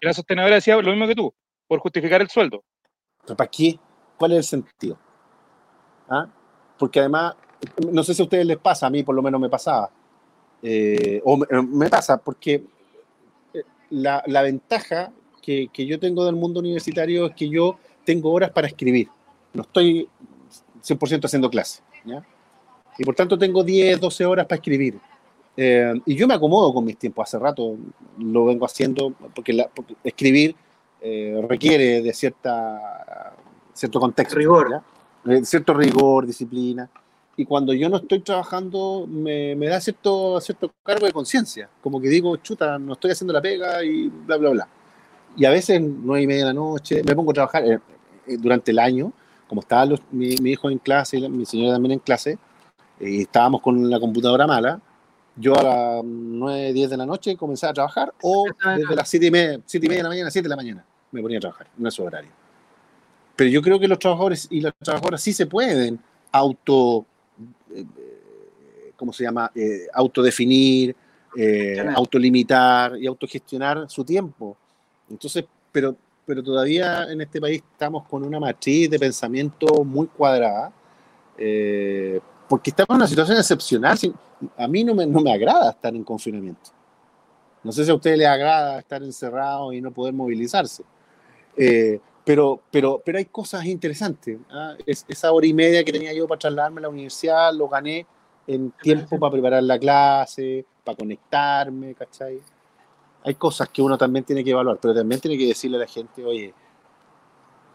[0.00, 1.34] y la sostenedora decía lo mismo que tú,
[1.66, 2.62] por justificar el sueldo.
[3.36, 3.78] ¿Para qué?
[4.16, 4.98] ¿Cuál es el sentido?
[6.08, 6.26] ¿Ah?
[6.82, 7.36] Porque además,
[7.92, 9.88] no sé si a ustedes les pasa, a mí por lo menos me pasaba
[10.64, 12.64] eh, o me, pasa porque
[13.54, 18.32] eh, la, la ventaja que, que, yo tengo del mundo universitario es que yo tengo
[18.32, 19.06] horas para escribir.
[19.52, 20.08] No estoy
[20.84, 21.82] 100% haciendo clase.
[22.04, 22.26] ¿ya?
[22.98, 24.98] Y por tanto tengo 10, 12 horas para escribir.
[25.56, 27.28] Eh, y yo me acomodo con mis tiempos.
[27.28, 27.76] Hace rato
[28.18, 30.56] lo vengo haciendo porque, la, porque escribir
[31.48, 33.36] requiere de cierta,
[33.72, 34.34] cierto contexto.
[34.34, 34.82] Rigor.
[35.44, 36.88] Cierto rigor, disciplina
[37.36, 42.00] y cuando yo no estoy trabajando me, me da cierto, cierto cargo de conciencia, como
[42.00, 44.68] que digo, chuta, no estoy haciendo la pega y bla, bla, bla.
[45.36, 47.78] Y a veces, nueve y media de la noche, me pongo a trabajar eh,
[48.26, 49.12] eh, durante el año,
[49.48, 52.38] como estaba mi, mi, hijo en clase y mi señora también en clase,
[53.00, 54.80] eh, y estábamos con la computadora mala,
[55.34, 58.44] yo a las 9, 10 de la noche comenzaba a trabajar, o
[58.76, 60.84] desde las 7 y media, siete y media de la mañana, 7 de la mañana,
[61.10, 62.41] me ponía a trabajar, no es horario.
[63.36, 65.98] Pero yo creo que los trabajadores y las trabajadoras sí se pueden
[66.30, 67.06] auto
[67.74, 67.84] eh,
[68.96, 69.50] ¿cómo se llama?
[69.54, 70.94] Eh, autodefinir,
[71.36, 74.56] eh, autolimitar y autogestionar su tiempo.
[75.10, 80.72] Entonces, pero, pero todavía en este país estamos con una matriz de pensamiento muy cuadrada,
[82.48, 83.98] porque estamos en una situación excepcional.
[84.56, 86.70] A mí no me, no me agrada estar en confinamiento.
[87.64, 90.84] No sé si a usted le agrada estar encerrado y no poder movilizarse.
[92.24, 94.38] Pero, pero, pero hay cosas interesantes.
[94.50, 94.74] ¿ah?
[94.86, 98.06] Es, esa hora y media que tenía yo para trasladarme a la universidad, lo gané
[98.46, 102.40] en tiempo para preparar la clase, para conectarme, ¿cachai?
[103.24, 105.86] Hay cosas que uno también tiene que evaluar, pero también tiene que decirle a la
[105.86, 106.52] gente, oye,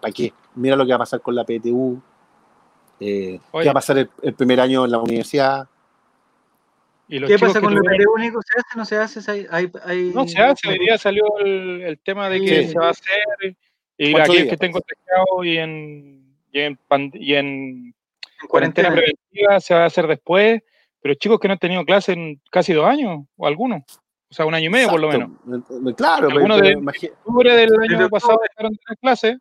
[0.01, 0.33] ¿para qué?
[0.55, 2.01] Mira lo que va a pasar con la PTU,
[2.99, 5.67] eh, qué va a pasar el, primer año en la universidad.
[7.07, 8.41] ¿Qué pasa con la PTU único?
[8.41, 9.47] ¿Se hace o no se hace?
[9.49, 10.11] Hay, hay...
[10.13, 13.55] No se hace, hoy día salió el, el tema de que se va a hacer
[13.97, 16.79] y aquí que tengo testeado y en, y en,
[17.13, 17.95] y en
[18.47, 20.61] cuarentena preventiva se va a hacer después,
[21.01, 23.83] pero chicos que no han tenido clase en casi dos años, o algunos.
[24.29, 25.31] O sea, un año y medio por lo menos.
[25.95, 29.37] Claro, Algunos de octubre del año pasado dejaron de tener clases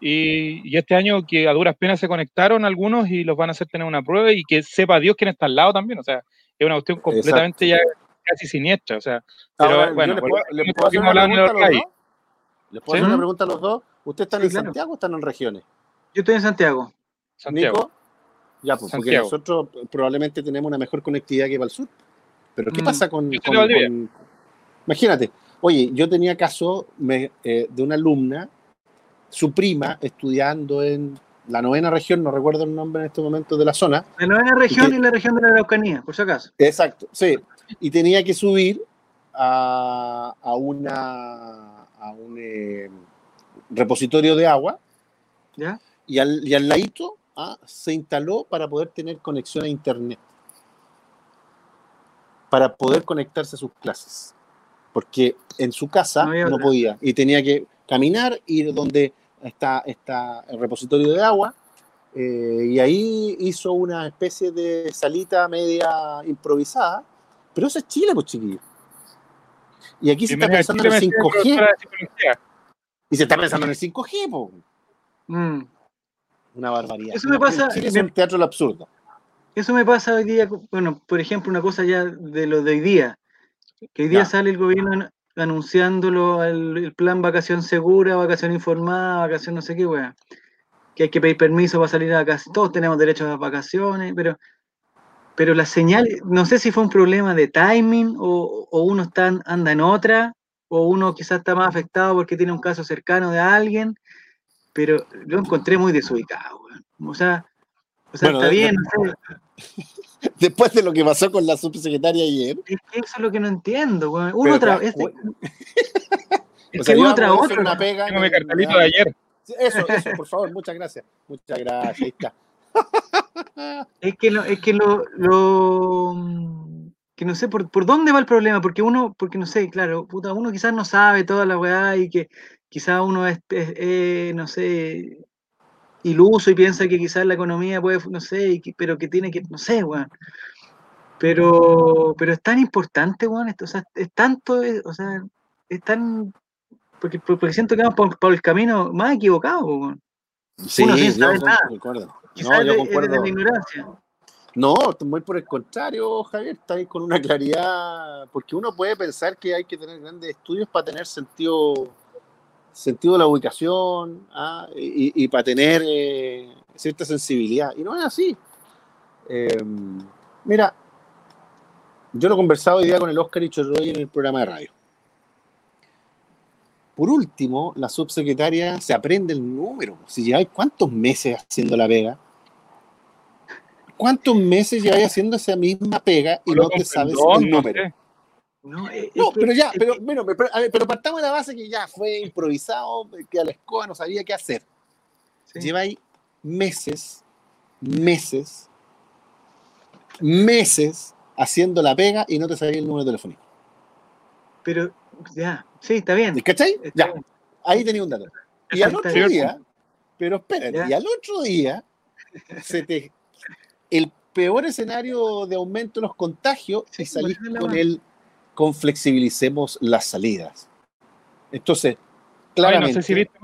[0.00, 3.52] y, y, este año que a duras penas se conectaron algunos y los van a
[3.52, 5.98] hacer tener una prueba y que sepa Dios quién está al lado también.
[5.98, 6.22] O sea,
[6.58, 7.78] es una cuestión completamente ya
[8.24, 8.96] casi siniestra.
[8.96, 9.22] O sea,
[9.56, 11.82] pero bueno, ¿le puedo, ¿le puedo hacer una pregunta dos?
[12.72, 13.82] ¿Les puedo hacer una pregunta a los dos?
[14.04, 14.64] ¿Ustedes están Sí, en claro.
[14.66, 15.62] Santiago o están en regiones?
[16.14, 16.92] Yo estoy en Santiago.
[17.36, 17.76] Santiago.
[17.78, 17.90] Nico,
[18.62, 21.86] ya, pues, porque nosotros probablemente tenemos una mejor conectividad que para el sur.
[22.54, 22.84] Pero ¿qué Mm.
[22.84, 23.30] pasa con,
[24.86, 28.48] Imagínate, oye, yo tenía caso me- eh, de una alumna,
[29.28, 31.18] su prima, estudiando en
[31.48, 34.04] la novena región, no recuerdo el nombre en este momento de la zona.
[34.18, 36.50] La novena región y la región de la Araucanía, por si acaso.
[36.58, 37.36] Exacto, sí.
[37.80, 38.82] Y tenía que subir
[39.32, 42.90] a, a una a un eh,
[43.70, 44.78] repositorio de agua
[45.56, 45.80] ¿Ya?
[46.06, 50.18] y al, y al ladito ah, se instaló para poder tener conexión a internet.
[52.50, 54.34] Para poder conectarse a sus clases.
[54.92, 56.98] Porque en su casa No podía.
[57.00, 61.54] Y tenía que caminar, ir donde está, está el repositorio de agua.
[62.14, 67.04] eh, y ahí hizo una especie de salita media improvisada.
[67.54, 68.60] Pero eso es Chile, pues chiquillos.
[70.00, 71.56] Y aquí se está pensando en el Chile, me decía 5G.
[71.56, 72.40] la profesora de psicología.
[73.10, 74.64] Y se está pensando en el 5G, pues.
[75.28, 75.64] Mm.
[76.54, 77.14] Una barbaridad.
[77.16, 78.88] Eso me pasa- Chile es un teatro del absurdo.
[79.54, 82.80] Eso me pasa hoy día, bueno, por ejemplo, una cosa ya de lo de hoy
[82.80, 83.18] día,
[83.92, 84.24] que hoy día Ya.
[84.24, 89.76] sale el gobierno an- anunciándolo el, el plan vacación segura, vacación informada, vacación no sé
[89.76, 90.14] qué, weá.
[90.94, 94.38] Que hay que pedir permiso para salir a vacaciones, todos tenemos derecho a vacaciones, pero,
[95.34, 99.32] pero la señal, no sé si fue un problema de timing o, o uno está,
[99.44, 100.34] anda en otra,
[100.68, 103.94] o uno quizás está más afectado porque tiene un caso cercano de alguien,
[104.72, 106.84] pero lo encontré muy desubicado, weón.
[107.10, 107.44] O sea,
[108.12, 109.14] o sea, Bueno, está de- bien, no sé,
[110.38, 112.56] Después de lo que pasó con la subsecretaria ayer.
[112.66, 114.32] Es que eso es lo que no entiendo, weón.
[114.34, 115.04] Uno Pero tra- te- este-
[116.72, 117.60] es o sea, que uno tras otro.
[117.60, 118.06] una pega.
[118.06, 119.16] Tengo mi cartelito de ayer.
[119.58, 121.04] Eso, eso, por favor, muchas gracias.
[121.28, 122.32] Muchas gracias, ahí está.
[124.00, 126.16] Es que lo, es que lo, lo-
[127.14, 130.06] que no sé por, por dónde va el problema, porque uno, porque no sé, claro,
[130.06, 132.28] puta, uno quizás no sabe toda la weá y que
[132.68, 135.18] quizás uno es, es- es, no sé,
[136.02, 139.30] iluso y piensa que quizás la economía puede, no sé, y que- pero que tiene
[139.30, 140.08] que, no sé, weón.
[141.18, 145.22] Pero, pero es tan importante, weón, esto, o sea, es tanto, eh, o sea,
[145.68, 146.32] es tan,
[147.00, 150.00] porque, porque siento que vamos por, por el camino más equivocado, weón.
[150.66, 151.58] Sí, Uno sin saber nada.
[152.34, 153.26] Quizás No, yo de- de concuerdo.
[153.26, 153.86] ignorancia.
[154.54, 154.74] No,
[155.06, 159.54] muy por el contrario, Javier, está ahí con una claridad, porque uno puede pensar que
[159.54, 161.88] hay que tener grandes estudios para tener sentido,
[162.70, 167.72] sentido de la ubicación ah, y, y para tener eh, cierta sensibilidad.
[167.76, 168.36] Y no es así.
[169.28, 169.56] Eh,
[170.44, 170.74] mira,
[172.12, 174.44] yo lo he conversado hoy día con el Oscar y Chorroy en el programa de
[174.46, 174.70] radio.
[177.02, 179.98] Por último, la subsecretaria se aprende el número.
[180.06, 182.16] Si lleváis cuántos meses haciendo la pega,
[183.96, 187.92] ¿Cuántos meses lleváis haciendo esa misma pega y no te sabes Perdón, el número?
[188.62, 191.68] No, es- pero ya, pero, bueno, pero, a ver, pero partamos de la base que
[191.68, 194.62] ya fue improvisado, que a la escoba no sabía qué hacer.
[195.46, 195.58] sí.
[195.58, 195.98] Lleváis
[196.40, 197.24] meses,
[197.80, 198.70] meses,
[200.20, 203.42] meses haciendo la pega y no te sabía el número telefónico.
[204.62, 204.92] Pero,
[205.34, 206.38] ya, sí, está bien.
[206.40, 206.76] ¿Cachai?
[206.82, 207.24] está Ya, bien.
[207.64, 208.26] ahí tenía un dato.
[208.70, 209.28] Y al otro bien.
[209.28, 209.60] día,
[210.18, 210.88] pero espérate, Ya.
[210.88, 211.84] y al otro día,
[212.62, 213.12] se te,
[213.90, 218.00] el peor escenario de aumento de los contagios Sí, es la con el
[218.54, 220.68] con flexibilicemos las salidas.
[221.50, 223.38] Entonces, Ay, claramente, no sé si viste,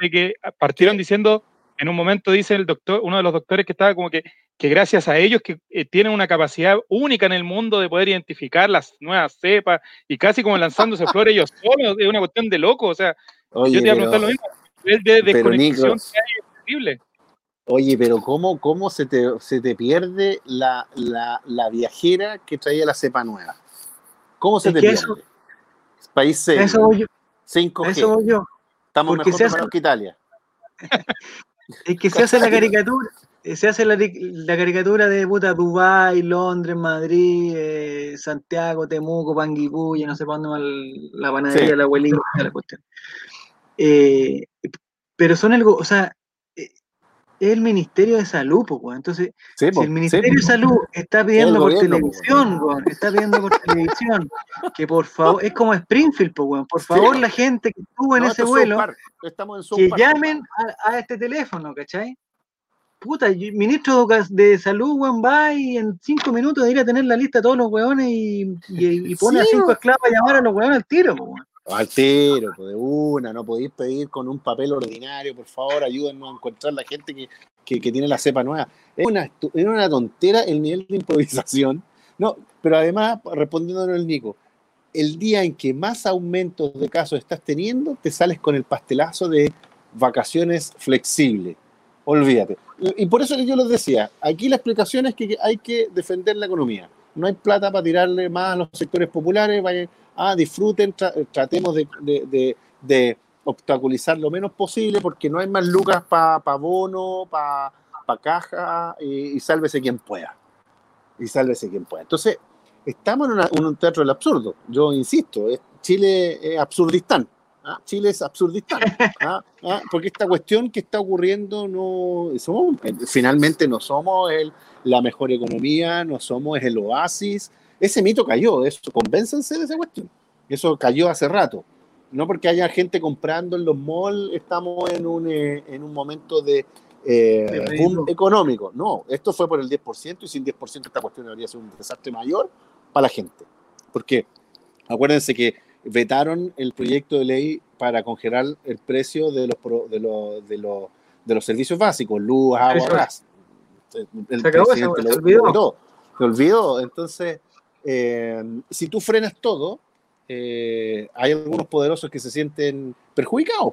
[0.00, 1.44] de que partieron diciendo,
[1.76, 4.22] en un momento dice el doctor, uno de los doctores que estaba como que,
[4.58, 8.08] que gracias a ellos que eh, tienen una capacidad única en el mundo de poder
[8.08, 12.58] identificar las nuevas cepas y casi como lanzándose flores ellos solos, es una cuestión de
[12.58, 13.16] loco, o sea,
[13.52, 14.46] oye, yo te iba a preguntar lo mismo,
[14.84, 17.00] el de desconexión que hay es terrible.
[17.70, 22.86] Oye, pero ¿cómo, cómo se, te, se te pierde la, la, la viajera que traía
[22.86, 23.54] la cepa nueva?
[24.38, 24.94] ¿Cómo se Es te pierde?
[24.96, 25.18] eso-
[26.14, 27.06] País A serio, eso voy yo.
[27.06, 28.44] a 5G, eso voy yo.
[28.86, 30.16] estamos porque mejor hace- que Italia.
[31.84, 33.08] Es que se hace la caricatura,
[33.44, 40.04] eh, se hace la, la caricatura de puta Dubái, Londres, Madrid, eh, Santiago, Temuco, Panguipulli,
[40.04, 40.58] no sé para dónde va
[41.20, 41.76] la panadería, Sí.
[41.76, 42.80] la abuelita, la cuestión.
[43.76, 44.46] Eh,
[45.16, 46.14] pero son algo, o sea,
[47.40, 48.96] es el Ministerio de Salud, pues, weón.
[48.96, 50.36] Entonces, Sí, si po, el Ministerio po.
[50.36, 54.28] de Salud está pidiendo por gobierno, po, televisión, weón, está pidiendo por televisión,
[54.76, 57.20] que por favor, es como Springfield, pues, weón, por favor, po.
[57.20, 58.78] la gente que estuvo en No, ese vuelo,
[59.22, 60.42] Estamos en que llamen
[60.84, 62.16] a, a este teléfono, ¿cachai?
[62.98, 67.42] puta, ministro de salud, weón, va y en cinco minutos debería tener la lista de
[67.42, 70.84] todos los weones y, y, pone a cinco esclavos a llamar a los weones al
[70.86, 71.46] tiro, weón.
[71.70, 76.32] Al tiro, de una, no podéis pedir con un papel ordinario, por favor, ayúdennos a
[76.32, 77.28] encontrar la gente que,
[77.64, 78.68] que, tiene la cepa nueva.
[78.96, 81.82] Es una, es una tontera el nivel de improvisación.
[82.16, 84.36] No, pero además, respondiendo al Nico,
[84.94, 89.28] el día en que más aumentos de casos estás teniendo, te sales con el pastelazo
[89.28, 89.52] de
[89.92, 91.56] vacaciones flexibles.
[92.04, 92.56] Olvídate.
[92.96, 96.46] Y por eso yo les decía, aquí la explicación es que hay que defender la
[96.46, 96.88] economía.
[97.14, 99.62] No hay plata para tirarle más a los sectores populares,
[100.18, 100.94] ah, disfruten,
[101.32, 107.72] tratemos de, obstaculizar lo menos posible porque no hay más lucas para pa bono, para
[108.04, 110.36] pa caja y, sálvese quien pueda.
[111.18, 112.02] Y sálvese quien pueda.
[112.02, 112.38] Entonces,
[112.84, 114.54] estamos en, un teatro del absurdo.
[114.68, 115.46] Yo insisto,
[115.80, 117.26] Chile es absurdistán.
[117.64, 117.80] ¿ah?
[117.84, 118.80] Chile es absurdistán.
[119.20, 119.40] ¿ah?
[119.62, 119.82] ¿Ah?
[119.90, 124.52] Porque esta cuestión que está ocurriendo no somos, finalmente no somos el,
[124.84, 127.50] la mejor economía, no somos el oasis,
[127.80, 130.08] ese mito cayó, eso, convéncense de esa cuestión.
[130.48, 131.64] Eso cayó hace rato.
[132.10, 136.40] No porque haya gente comprando en los malls, estamos en un, eh, en un momento
[136.40, 136.64] de
[137.04, 138.72] eh, boom económico.
[138.74, 142.10] No, esto fue por el 10% y sin 10% esta cuestión debería ser un desastre
[142.10, 142.50] mayor
[142.92, 143.44] para la gente.
[143.92, 144.26] Porque
[144.88, 150.48] acuérdense que vetaron el proyecto de ley para congelar el precio de los, de los,
[150.48, 150.84] de los,
[151.24, 153.24] de los servicios básicos, luz, agua, gas.
[154.28, 155.76] El se acabó, se, olvidó.
[156.18, 156.80] Se olvidó.
[156.80, 157.40] Entonces,
[157.90, 159.80] eh, si tú frenas todo,
[160.28, 163.72] eh, hay algunos poderosos que se sienten perjudicados.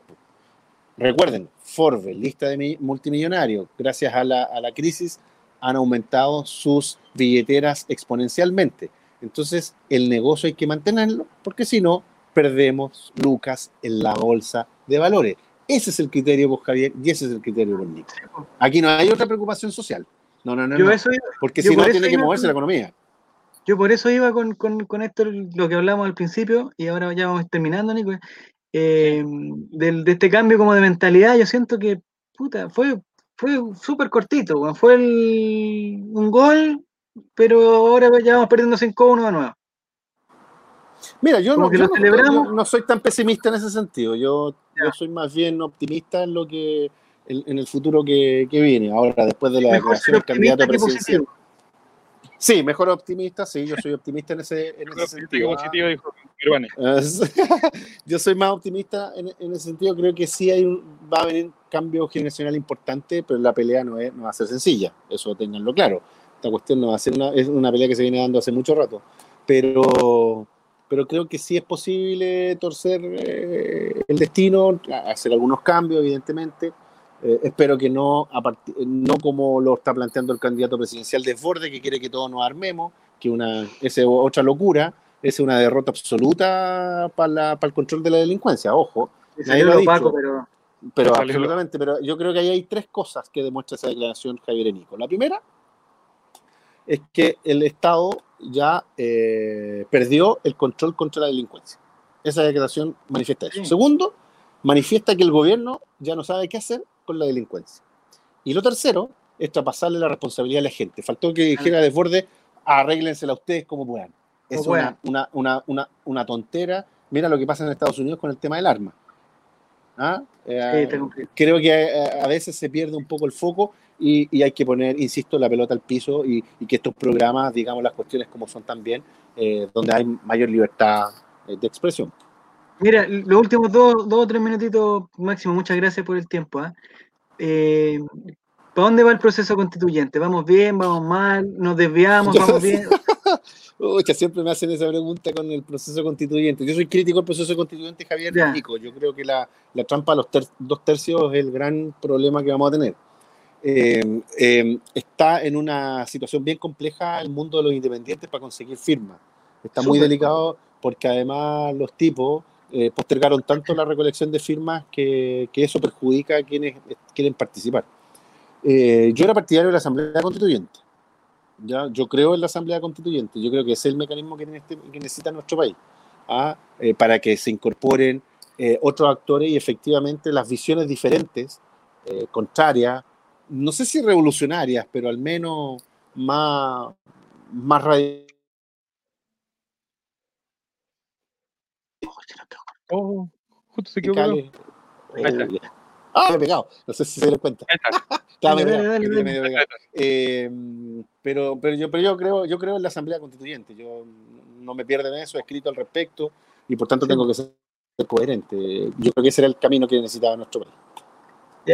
[0.95, 5.20] Recuerden, Forbes, lista de multimillonarios, gracias a la, a la crisis
[5.59, 8.89] han aumentado sus billeteras exponencialmente.
[9.22, 12.01] Entonces, el negocio hay que mantenerlo, porque si no,
[12.34, 15.36] perdemos lucas en la bolsa de valores.
[15.68, 18.07] Ese es el criterio, vos, Javier, y ese es el criterio, Nico.
[18.59, 20.07] Aquí no hay otra preocupación social.
[20.45, 20.78] No, no, no.
[20.78, 20.91] no.
[21.41, 22.93] porque si no, tiene que moverse la economía.
[23.66, 27.28] Yo por eso iba con, con, esto, lo que hablamos al principio, y ahora ya
[27.28, 28.11] vamos terminando, Nico,
[28.72, 31.99] eh, de este cambio como de mentalidad, yo siento que,
[32.38, 33.01] puta, fue,
[33.36, 36.84] fue súper cortito, fue un gol,
[37.34, 39.53] pero ahora ya vamos perdiendo 5-1 de nuevo.
[41.22, 45.61] Mira, yo, no, no, soy tan pesimista en ese sentido, yo, yo soy más bien
[45.61, 46.91] optimista en lo que
[47.28, 51.26] en, el futuro que, que, viene, ahora después de la declaración del candidato presidencial.
[52.46, 55.50] Sí, mejor optimista, sí, yo soy optimista en ese, en ese sentido.
[55.50, 56.14] Positivo, dijo
[58.06, 61.26] yo soy más optimista en, en, ese sentido, creo que sí hay un, va a
[61.26, 64.93] venir un cambio generacional importante, pero la pelea no, es, no va a ser sencilla,
[65.10, 66.04] eso tenganlo claro.
[66.36, 68.52] Esta cuestión no va a ser una, es una pelea que se viene dando hace
[68.52, 69.02] mucho rato,
[69.48, 70.46] pero,
[70.88, 76.74] pero creo que sí es posible torcer eh, el destino, hacer algunos cambios, evidentemente
[77.28, 78.30] eh, espero que no,
[78.86, 82.93] no como lo está planteando el candidato presidencial Desborde, que quiere que todos nos armemos,
[83.19, 88.11] que una, esa es otra locura, es una derrota absoluta para, para el control de
[88.11, 89.09] la delincuencia, ojo.
[90.13, 90.47] pero,
[90.93, 94.67] pero absolutamente, pero yo creo que ahí hay tres cosas que demuestra esa declaración Javier
[94.67, 94.95] Enico.
[94.95, 95.41] La primera
[96.86, 101.80] es que el Estado ya eh, perdió el control contra la delincuencia.
[102.23, 103.65] Esa declaración manifiesta eso.
[103.65, 104.13] Segundo,
[104.61, 107.84] manifiesta que el gobierno ya no sabe qué hacer con la delincuencia.
[108.43, 111.01] Y lo tercero es traspasarle la responsabilidad a la gente.
[111.01, 112.28] Faltó que dijera desborde,
[112.64, 114.14] arréglensela ustedes como puedan.
[114.49, 115.30] Es una, una,
[115.66, 116.86] una, una, tontera.
[117.10, 118.93] Mira lo que pasa en Estados Unidos con el tema del arma.
[119.97, 120.22] ¿Ah?
[120.45, 120.88] Eh,
[121.34, 124.66] creo que eh, a, veces se pierde un poco el foco y, y hay que
[124.66, 128.45] poner, insisto, la pelota al piso y, y, que estos programas, digamos, las cuestiones como
[128.47, 129.01] son también,
[129.36, 131.06] eh, donde hay mayor libertad
[131.47, 132.12] de expresión.
[132.80, 136.59] Mira, los últimos dos, dos o tres minutitos máximo, muchas gracias por el tiempo.
[136.59, 136.73] ¿ah?
[137.39, 137.99] Eh,
[138.73, 140.19] ¿Para dónde va el proceso constituyente?
[140.19, 140.78] ¿Vamos bien?
[140.78, 141.47] ¿Vamos mal?
[141.57, 142.36] ¿Nos desviamos?
[142.39, 142.88] ¿Vamos bien?
[143.78, 146.65] Uy, siempre me hacen esa pregunta con el proceso constituyente.
[146.65, 148.78] Yo soy crítico del proceso constituyente, Javier Rico.
[148.78, 150.28] Yo creo que la, la trampa a los
[150.59, 152.95] dos tercios es el gran problema que vamos a tener.
[153.63, 158.78] Eh, eh, está en una situación bien compleja el mundo de los independientes para conseguir
[158.78, 159.17] firmas.
[159.63, 162.43] Está muy delicado porque además los tipos
[162.78, 166.76] eh, postergaron tanto la recolección de firmas que, que eso perjudica a quienes
[167.13, 167.86] quieren participar.
[168.61, 170.82] Eh, yo era partidario de la Asamblea Constituyente.
[171.65, 171.88] ¿ya?
[171.89, 173.41] Yo creo en la Asamblea Constituyente.
[173.41, 175.73] Yo creo que es el mecanismo que, este, necesita nuestro país
[176.28, 176.57] ¿ah?
[176.78, 178.21] eh, para que se incorporen
[178.82, 181.59] otros actores y efectivamente las visiones diferentes,
[182.32, 183.03] contrarias,
[183.49, 186.93] no sé si revolucionarias, pero al menos más,
[187.51, 188.24] más radicales
[192.92, 193.30] Oh,
[193.70, 194.02] justo se.
[194.10, 194.14] Oh,
[196.14, 196.70] ah, me he pegado.
[196.88, 197.66] No sé si se dieron cuenta.
[199.94, 200.50] eh,
[201.22, 203.76] pero, pero, yo, pero yo, creo, yo creo en la Asamblea Constituyente.
[203.76, 204.06] Yo
[204.60, 206.32] no me pierdo en eso, he escrito al respecto
[206.68, 207.52] y por tanto tengo que ser
[208.08, 208.56] coherente.
[208.98, 210.74] Yo creo que ese era el camino que necesitaba nuestro país.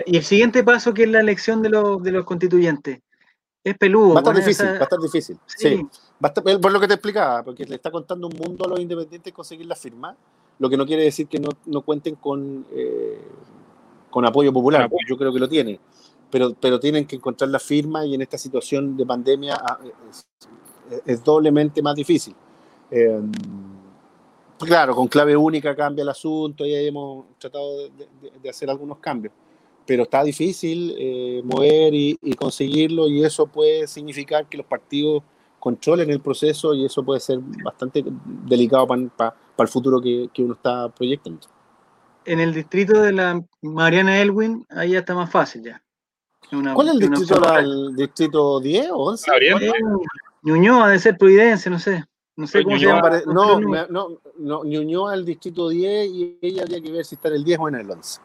[0.05, 3.01] Y el siguiente paso, que es la elección de los, de los constituyentes,
[3.63, 4.13] es peludo.
[4.13, 5.39] Va a estar difícil, va a estar difícil.
[5.45, 5.87] Sí.
[6.61, 9.65] por lo que te explicaba, porque le está contando un mundo a los independientes conseguir
[9.65, 10.15] la firma,
[10.59, 13.21] lo que no quiere decir que no, no cuenten con, eh,
[14.09, 14.89] con apoyo popular.
[15.07, 15.79] Yo creo que lo tiene.
[16.29, 19.79] Pero, pero tienen que encontrar la firma y en esta situación de pandemia ah,
[21.05, 22.35] es, doblemente más difícil.
[22.89, 23.21] Eh,
[24.59, 27.89] claro, con clave única cambia el asunto y ahí hemos tratado
[28.41, 29.33] de hacer algunos cambios
[29.85, 35.23] pero está difícil eh, mover y, conseguirlo y eso puede significar que los partidos
[35.61, 38.03] controlen el proceso y eso puede ser bastante
[38.45, 41.47] delicado para el futuro que, uno está proyectando.
[42.25, 45.81] En el distrito de la Mariana Elwin, ahí ya está más fácil ya.
[46.49, 47.57] ¿Cuál es el distrito?
[47.57, 49.31] ¿El distrito 10 o 11?
[50.41, 52.03] Ñuñoa, de ser Providencia, no sé.
[52.35, 53.21] No sé cómo se llama.
[53.27, 57.35] No, no, no, Ñuñoa el distrito 10 y ella habría que ver si está en
[57.35, 58.21] el 10 o en el 11.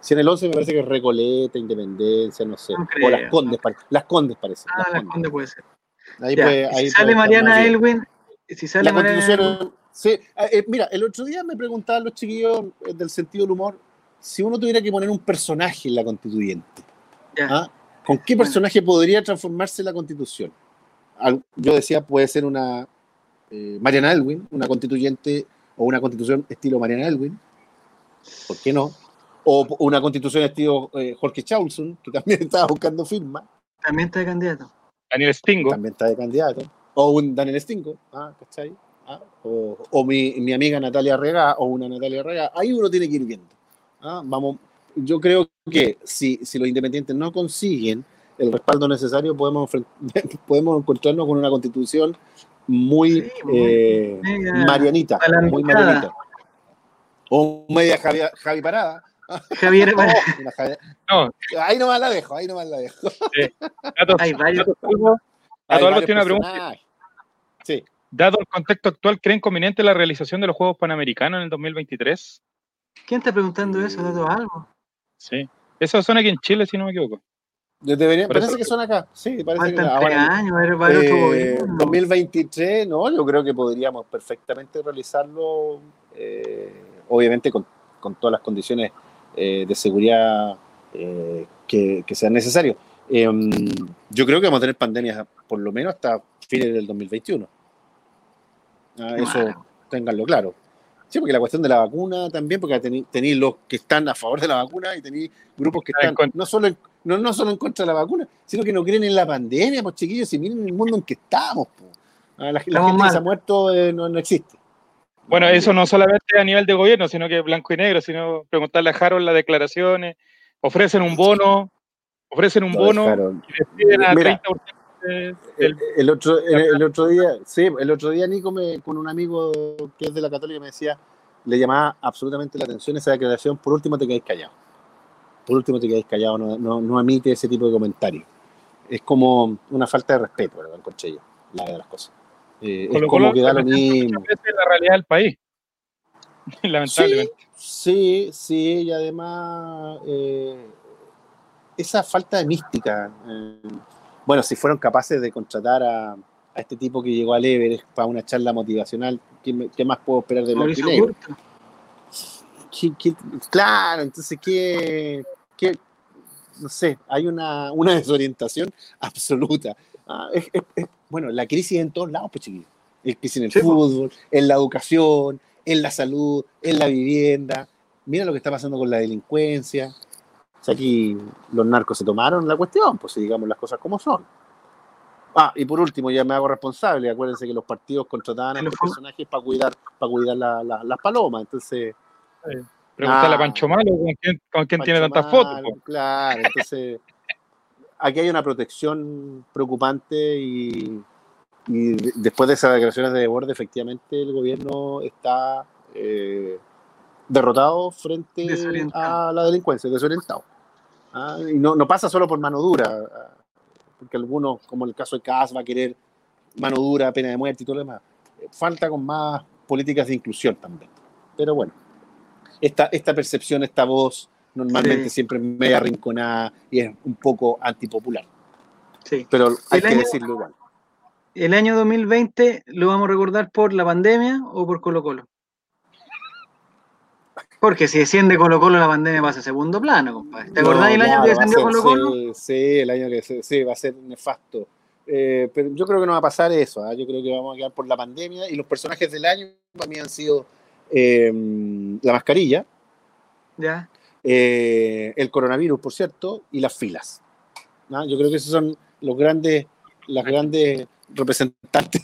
[0.00, 2.72] Si en el 11 me parece que es Recoleta, Independencia, no sé.
[2.72, 3.60] o Las Condes,
[3.90, 4.66] las Condes parece.
[4.74, 5.30] Ah, las, Condes.
[5.30, 5.62] puede ser.
[6.20, 8.04] Ahí puede, ahí si sale Mariana Elwin,
[8.48, 10.20] si sale Mariana Sí, eh,
[10.52, 13.78] eh, mira, el otro día me preguntaban los chiquillos eh, del sentido del humor
[14.20, 16.82] si uno tuviera que poner un personaje en la constituyente.
[17.48, 17.68] ¿ah?
[18.04, 20.52] ¿Con qué personaje podría transformarse la constitución?
[21.56, 22.86] Yo decía, puede ser una
[23.50, 25.46] Mariana Elwin, una constituyente
[25.76, 27.38] o una constitución estilo Mariana Elwin.
[28.46, 28.92] ¿Por qué no?
[29.44, 33.48] O una constitución estilo eh, Jorge Chaulson, que también estaba buscando firma.
[33.82, 34.70] También está de candidato.
[35.10, 35.70] Daniel Stingo.
[35.70, 36.62] También está de candidato.
[36.94, 38.72] O un Daniel Stingo, ah, ¿cachai?
[39.06, 42.52] Ah, o, o mi, mi, amiga Natalia Rega o una Natalia Rega.
[42.54, 43.46] Ahí uno tiene que ir viendo.
[44.00, 44.56] Ah, vamos,
[44.94, 48.04] yo creo que si, si los independientes no consiguen
[48.38, 49.70] el respaldo necesario, podemos,
[50.46, 52.16] podemos encontrarnos con una constitución
[52.66, 54.20] muy, eh,
[54.66, 55.18] marianita.
[55.50, 56.12] Muy marianita.
[57.30, 59.02] O media Javi, Javi Parada
[59.60, 59.94] Javier.
[61.10, 63.08] no, Ahí nomás la dejo, ahí nomás la dejo.
[64.18, 64.66] Hay varios.
[65.68, 66.72] Dado tiene una pregunta.
[67.64, 67.84] Sí.
[68.10, 72.42] Dado el contexto actual, ¿creen conveniente la realización de los Juegos Panamericanos en el 2023?
[73.06, 74.02] ¿Quién está preguntando eso?
[74.02, 74.68] ¿Dado algo?
[75.16, 75.48] Sí.
[75.78, 77.20] Eso son aquí en Chile, si no me equivoco.
[77.82, 80.54] Debería, parece que son acá, sí, parece que ahora, años,
[81.32, 85.80] eh, 2023, no, yo creo que podríamos perfectamente realizarlo,
[86.14, 86.74] eh,
[87.08, 87.64] obviamente con,
[87.98, 88.92] con, todas las condiciones
[89.36, 90.56] eh, de seguridad
[90.94, 92.76] eh, que, sean necesarios.
[93.08, 93.50] Em,
[94.10, 97.48] yo creo que vamos a tener pandemias por lo menos hasta fines del 2021.
[98.98, 100.54] Ah, eso tenganlo claro.
[101.08, 102.78] Sí, porque la cuestión de la vacuna también, porque
[103.10, 106.46] tenéis los que están a favor de la vacuna y tenéis grupos que están no
[106.46, 109.16] solo, en, no, no solo en contra de la vacuna, sino que no creen en
[109.16, 111.66] la pandemia, pues chiquillos, y miren el mundo en que estamos.
[112.38, 114.56] Ah, la, gente que se ha muerto eh, no, no existe.
[115.30, 118.90] Bueno, eso no solamente a nivel de gobierno, sino que blanco y negro, sino preguntarle
[118.90, 120.16] a Harold las declaraciones,
[120.60, 121.70] ofrecen un bono,
[122.28, 124.60] ofrecen un bono y despiden a 30%
[125.96, 129.50] el, otro, el, otro día, sí, el otro día Nico me, con un amigo
[129.98, 130.98] que es de la Católica me decía,
[131.44, 134.52] le llamaba absolutamente la atención esa declaración, por último te quedáis callado.
[135.46, 138.24] Por último te quedáis callado, no, no, no emite ese tipo de comentarios.
[138.88, 140.78] Es como una falta de respeto, ¿verdad?
[141.02, 141.18] Yo,
[141.54, 142.12] la de las cosas.
[142.60, 144.22] Eh, es como que da lo mismo.
[144.28, 145.38] la realidad del país,
[146.62, 147.32] lamentablemente.
[147.56, 150.66] Sí, sí, y además eh,
[151.76, 153.10] esa falta de mística.
[153.28, 153.60] Eh,
[154.26, 156.16] bueno, si fueron capaces de contratar a,
[156.54, 160.54] este tipo que llegó al Everest para una charla motivacional, ¿qué, más puedo esperar de
[160.54, 161.14] Blanco
[163.50, 165.22] claro, entonces, ¿qué,
[165.56, 165.78] ¿qué,
[166.60, 169.76] no sé, hay una, una desorientación absoluta.
[170.10, 170.28] Ah,
[171.08, 172.66] bueno, la crisis en todos lados, pues chiquillos.
[173.04, 177.68] El crisis en el fútbol, en la educación, en la salud, en la vivienda.
[178.06, 179.94] Mira lo que está pasando con la delincuencia.
[180.60, 181.16] O sea, aquí
[181.52, 184.26] los narcos se tomaron la cuestión, pues si digamos las cosas como son.
[185.34, 187.08] Ah, y por último, ya me hago responsable.
[187.08, 191.42] Acuérdense que los partidos contrataban a los personajes para cuidar, para cuidar las palomas.
[191.42, 191.94] Entonces.
[192.96, 193.92] Preguntarle a Pancho Malo
[194.52, 195.62] con quién, tiene tantas fotos.
[195.84, 197.00] Claro, entonces
[198.00, 201.02] aquí hay una protección preocupante y,
[201.66, 206.58] después de esas declaraciones de borde, efectivamente el gobierno está eh,
[207.28, 208.46] derrotado frente
[208.92, 210.42] a la delincuencia, desorientado.
[211.12, 211.38] ¿ah?
[211.48, 212.90] Y no, no, pasa solo por mano dura,
[213.98, 215.94] porque algunos, como el caso de Cas, va a querer
[216.56, 218.00] mano dura, pena de muerte y todo lo demás.
[218.50, 220.90] Falta con más políticas de inclusión también.
[221.36, 221.72] Pero bueno,
[222.60, 224.28] esta, esta percepción, esta voz
[224.64, 225.10] normalmente Sí.
[225.10, 228.24] siempre media arrinconada y es un poco antipopular.
[229.04, 229.26] Sí.
[229.30, 230.54] Pero hay El que año- decirlo igual.
[231.34, 235.24] ¿El año 2020 lo vamos a recordar por la pandemia o por Colo Colo?
[237.60, 240.50] Porque si desciende Colo Colo, la pandemia pasa a segundo plano, compadre.
[240.50, 242.10] ¿Te acordás No, el año claro, que descendió ser- Colo Colo?
[242.12, 244.66] Sí, sí, el año que sí, va a ser nefasto.
[245.06, 246.82] Eh, pero yo creo que no va a pasar eso.
[246.82, 246.94] ¿ah?
[246.94, 249.46] Yo creo que vamos a quedar por la pandemia y los personajes del año
[249.76, 250.46] para mí han sido
[250.90, 251.30] eh,
[252.02, 252.64] la mascarilla,
[253.56, 253.88] Ya.
[254.22, 257.22] Eh, el coronavirus, por cierto, y las filas.
[257.88, 258.06] ¿no?
[258.08, 259.66] Yo creo que esos son los grandes,
[260.06, 262.02] las grandes representantes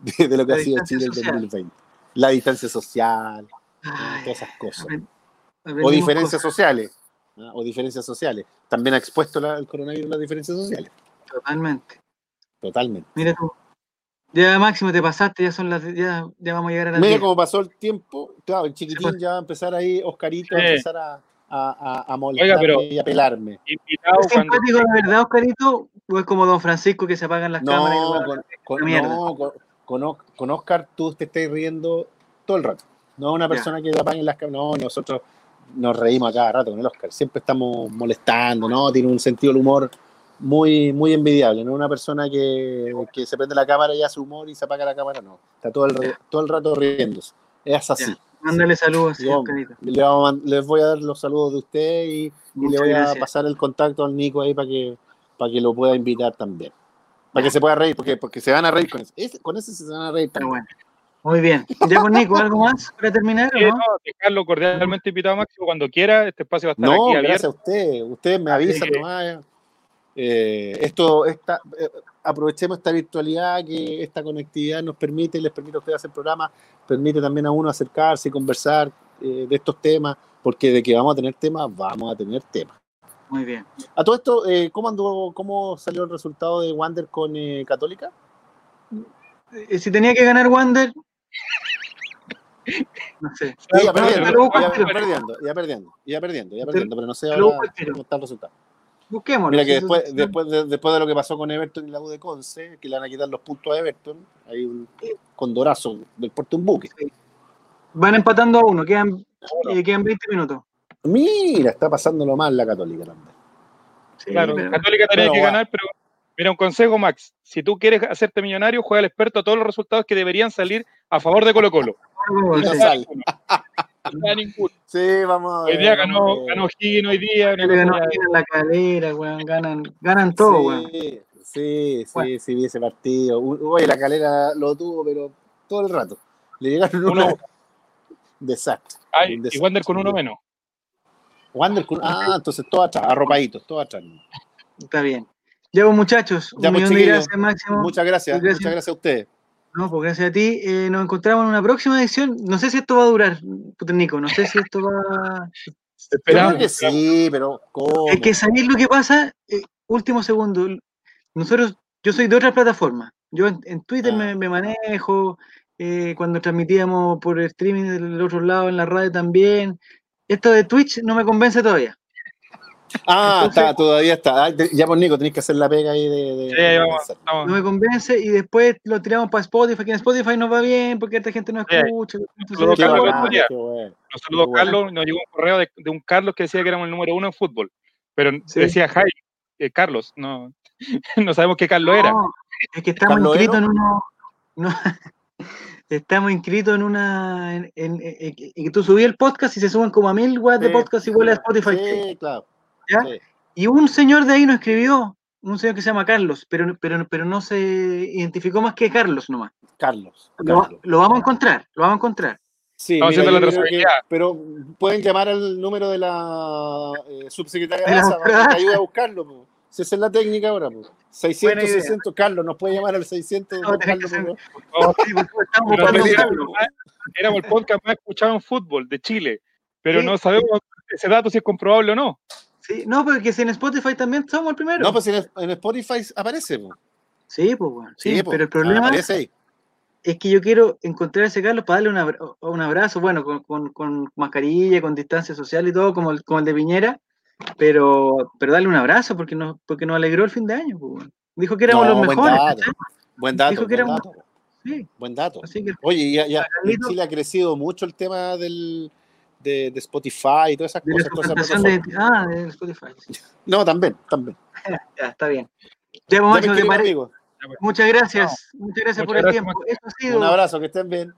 [0.00, 1.32] de, de lo que La ha sido Chile en social.
[1.40, 1.74] 2020.
[2.14, 3.46] La distancia social.
[3.82, 4.86] Ay, todas esas cosas.
[5.82, 6.42] O diferencias cosas.
[6.42, 6.96] sociales.
[7.36, 7.52] ¿no?
[7.54, 8.44] O diferencias sociales.
[8.68, 10.90] También ha expuesto la- el coronavirus las diferencias sociales.
[11.30, 12.00] Totalmente.
[12.60, 13.08] Totalmente.
[13.14, 13.50] Mira tú.
[14.32, 17.10] Ya Máximo te pasaste, ya son las ya, ya vamos a llegar a las Mira
[17.10, 17.20] 10.
[17.20, 18.34] cómo pasó el tiempo.
[18.44, 20.66] Claro, el chiquitín ya va a empezar ahí, Oscarito, a Sí.
[20.66, 21.20] empezar a,
[21.50, 23.58] a, a, a molestarme y a pelarme.
[23.66, 25.88] Invitado ¿Es cuando simpático de verdad, Oscarito?
[26.08, 27.96] ¿O es como Don Francisco que se apagan las cámaras?
[27.98, 29.52] y No, bueno, con, con- no, con,
[29.84, 32.06] con Os- con Oscar tú te estás riendo
[32.46, 32.84] todo el rato.
[33.16, 34.52] No una persona que te apague las cámaras.
[34.62, 35.20] No, nosotros
[35.74, 37.12] nos reímos a cada rato con el Oscar.
[37.12, 38.90] Siempre estamos molestando, ¿no?
[38.92, 39.90] Tiene un sentido del humor
[40.38, 41.64] muy, muy envidiable.
[41.64, 44.84] No una persona que, que se prende la cámara y hace humor y se apaga
[44.84, 45.38] la cámara, no.
[45.56, 47.34] Está todo el, todo el rato riéndose.
[47.64, 48.04] Es así.
[48.06, 48.18] Ya.
[48.42, 49.74] Mándale saludos, Oscarito.
[49.80, 52.32] Le vamos a man- les voy a dar los saludos de usted y, y
[52.70, 53.18] le voy a gracias.
[53.18, 54.96] pasar el contacto al Nico ahí para que,
[55.36, 56.72] para que lo pueda invitar también.
[57.32, 59.12] Para que se pueda reír, porque, porque se van a reír con ese.
[59.16, 60.64] Ese- con ese se van a reír Está también.
[60.64, 60.66] bueno.
[61.22, 61.66] Muy bien.
[61.86, 63.50] Ya con Nico, ¿algo más para terminar?
[63.52, 63.72] Sí, no?
[63.72, 66.26] no, dejarlo cordialmente invitado Máximo cuando quiera.
[66.26, 67.46] Este espacio va a estar No, aquí gracias abierto.
[67.46, 68.02] a usted.
[68.10, 68.94] Ustedes me avisan Sí.
[68.98, 69.38] nomás.
[70.16, 71.90] Eh, esto, esta, eh,
[72.22, 76.50] aprovechemos esta virtualidad que esta conectividad nos permite, les permite a ustedes hacer programas,
[76.86, 78.90] permite también a uno acercarse y conversar
[79.20, 82.76] eh, de estos temas, porque de que vamos a tener temas, vamos a tener temas.
[83.28, 83.64] Muy bien.
[83.94, 88.10] A todo esto, eh, ¿cómo, anduvo, ¿cómo salió el resultado de Wander con eh, Católica?
[89.78, 90.92] Si tenía que ganar Wander,
[93.20, 93.56] no sé.
[93.82, 94.48] Ya perdiendo,
[95.42, 98.52] ya perdiendo, ya perdiendo, ya perdiendo, pero no sé ahora cómo está el resultado.
[99.10, 99.50] Busquémoslo.
[99.50, 102.08] Mira que después, después, de, después de lo que pasó con Everton y la U
[102.08, 104.88] de Conce, que le van a quitar los puntos a Everton, hay un
[105.36, 106.88] condorazo del puerto un buque.
[107.92, 109.24] Van empatando a uno, quedan,
[109.70, 110.60] eh, quedan 20 minutos.
[111.02, 113.34] Mira, está pasándolo mal la Católica también.
[114.18, 115.46] Sí, Claro, pero- Católica tenía que va.
[115.46, 115.84] ganar, pero
[116.38, 117.34] mira, un consejo, Max.
[117.42, 120.86] Si tú quieres hacerte millonario, juega al experto a todos los resultados que deberían salir
[121.08, 121.96] a favor de Colo Colo.
[122.30, 122.56] No.
[122.58, 122.62] No
[124.18, 124.74] da ninguno.
[124.86, 127.54] Sí, vamos a Hoy día ganó, a ganó Higgins hoy día.
[127.56, 128.00] Le ganó a
[128.32, 129.44] la calera, weón.
[129.44, 130.90] Ganan, ganan todo, weón.
[130.90, 132.40] Sí, sí, sí, Bueno.
[132.40, 133.40] sí, vi ese partido.
[133.40, 135.32] Oye, la calera lo tuvo, pero
[135.68, 136.18] todo el rato.
[136.60, 137.26] Le llegaron uno.
[137.26, 137.36] Uno.
[138.40, 138.98] Desastre.
[139.12, 139.58] Ay, un y.
[139.58, 140.38] Wander con uno menos.
[141.52, 144.02] Wander con- Ah, entonces todo atrás, arropaditos, todo atrás.
[144.78, 145.26] Está bien.
[145.72, 147.82] Ya, pues, muchachos, Ya, un pues, millón de chiquillos, gracias, Máximo.
[147.82, 148.60] Muchas gracias, Gracias.
[148.60, 149.28] muchas gracias a ustedes.
[149.74, 150.60] No, pues gracias a ti.
[150.64, 152.36] Eh, nos encontramos en una próxima edición.
[152.44, 153.38] No sé si esto va a durar,
[153.92, 154.20] Nico.
[154.20, 155.48] No sé si esto va.
[156.10, 156.54] Esperamos.
[156.58, 158.08] que sí, pero ¿cómo?
[158.10, 159.32] Es que sabéis lo que pasa.
[159.48, 160.66] Eh, último segundo.
[161.34, 163.12] Nosotros, yo soy de otra plataforma.
[163.30, 164.16] Yo en, en Twitter Ah.
[164.16, 165.38] me, me manejo.
[165.78, 169.78] eh, cuando transmitíamos por streaming del otro lado en la radio también.
[170.28, 171.96] Esto de Twitch no me convence todavía.
[173.06, 174.56] Ah, Entonces- está, todavía está.
[174.56, 176.36] Te- ya por Nico, tenés que hacer la pega ahí de.
[176.36, 177.16] de- Sí, de vamos, pensar.
[177.24, 177.46] vamos.
[177.48, 180.98] No me convence y después lo tiramos para Spotify, que en Spotify nos va bien
[180.98, 181.76] porque esta gente no Sí.
[181.76, 182.18] escucha.
[182.38, 183.04] entonces- Saludos, Qué Carlos,
[183.48, 183.94] qué bueno.
[184.12, 184.52] Nos saludó Qué bueno.
[184.54, 187.14] Carlos, nos llegó un correo de, de un Carlos que decía que éramos el número
[187.14, 187.70] uno en fútbol.
[188.14, 188.60] Pero Sí.
[188.60, 189.04] decía Jai,
[189.58, 190.52] eh, Carlos, no,
[191.16, 192.12] no sabemos qué Carlos era.
[192.74, 194.02] Es que estamos ¿Carlos inscritos en uno.
[194.56, 194.68] no,
[195.88, 197.56] estamos inscritos en una.
[197.56, 200.38] En, en- en- en que tú subí el podcast y se suben como a mil
[200.38, 201.76] weas de podcast igual a Spotify.
[201.78, 202.44] Sí, claro.
[202.90, 203.00] ¿Ya?
[203.02, 203.20] Sí.
[203.54, 207.06] Y un señor de ahí nos escribió, un señor que se llama Carlos, pero, pero,
[207.08, 209.52] pero no se identificó más que Carlos nomás.
[209.78, 210.30] Carlos.
[210.38, 210.80] Lo, Carlos.
[210.82, 212.40] lo vamos a encontrar, lo vamos a encontrar.
[212.76, 214.38] Sí, Estamos mira, haciendo la que- pero
[214.78, 218.74] pueden llamar al número de la eh, subsecretaria De la Daza para que te ayude
[218.74, 219.26] a buscarlo.
[219.26, 219.46] po.
[219.68, 220.70] Si esa es la técnica ahora.
[220.70, 220.82] po.
[221.10, 221.80] 600, Buena idea.
[221.82, 223.60] 600, Carlos, nos puede llamar al 600.
[223.60, 224.10] No, Carlos.
[224.72, 226.48] Oh, pues, estamos pero buscando pedí- un éramos, Carlos.
[227.18, 229.42] éramos el podcast más escuchado en fútbol de Chile,
[229.82, 230.06] pero Sí.
[230.06, 230.60] no sabemos
[230.90, 232.20] ese dato si es comprobable o no.
[232.70, 234.78] Sí, no, porque si en Spotify también somos el primero.
[234.80, 236.58] No, pues en, en Spotify aparece.
[236.58, 236.74] po.
[237.26, 237.90] Sí, pues bueno.
[237.96, 238.30] Sí, po.
[238.30, 238.90] pero el problema
[240.02, 243.24] es que yo quiero encontrar a ese Carlos para darle un, abra- un abrazo, bueno,
[243.24, 247.00] con, con- con mascarilla, con distancia social y todo, como el, como el de Piñera,
[247.58, 250.78] pero, pero darle un abrazo porque nos, porque nos alegró el fin de año.
[250.78, 251.10] bueno.
[251.36, 252.38] Dijo que éramos No, los buen mejores.
[252.38, 252.62] dato.
[253.16, 253.50] Buen dato.
[253.50, 254.24] Dijo que buen éramos- dato.
[254.62, 255.40] Sí, Buen dato.
[255.42, 256.76] así que Oye, ya, ya en.
[256.86, 258.90] Chile ha crecido mucho el tema del,
[259.40, 261.62] de, Spotify y todas esas cosas.
[261.62, 262.86] De, ah, de Spotify.
[263.46, 264.36] No, también, también.
[264.98, 265.48] ya, está bien.
[266.08, 266.22] Ya,
[267.60, 268.50] Muchas gracias.
[268.54, 269.52] Muchas gracias por el tiempo.
[270.14, 271.14] Un abrazo, que estén bien.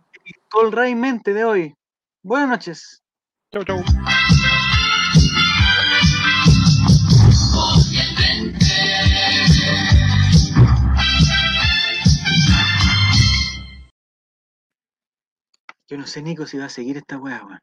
[0.54, 1.74] El Mente de hoy.
[2.22, 3.02] Buenas noches.
[3.52, 3.82] Chau, chau.
[15.88, 17.58] Yo no sé, Nico, si va a seguir esta weá, weón.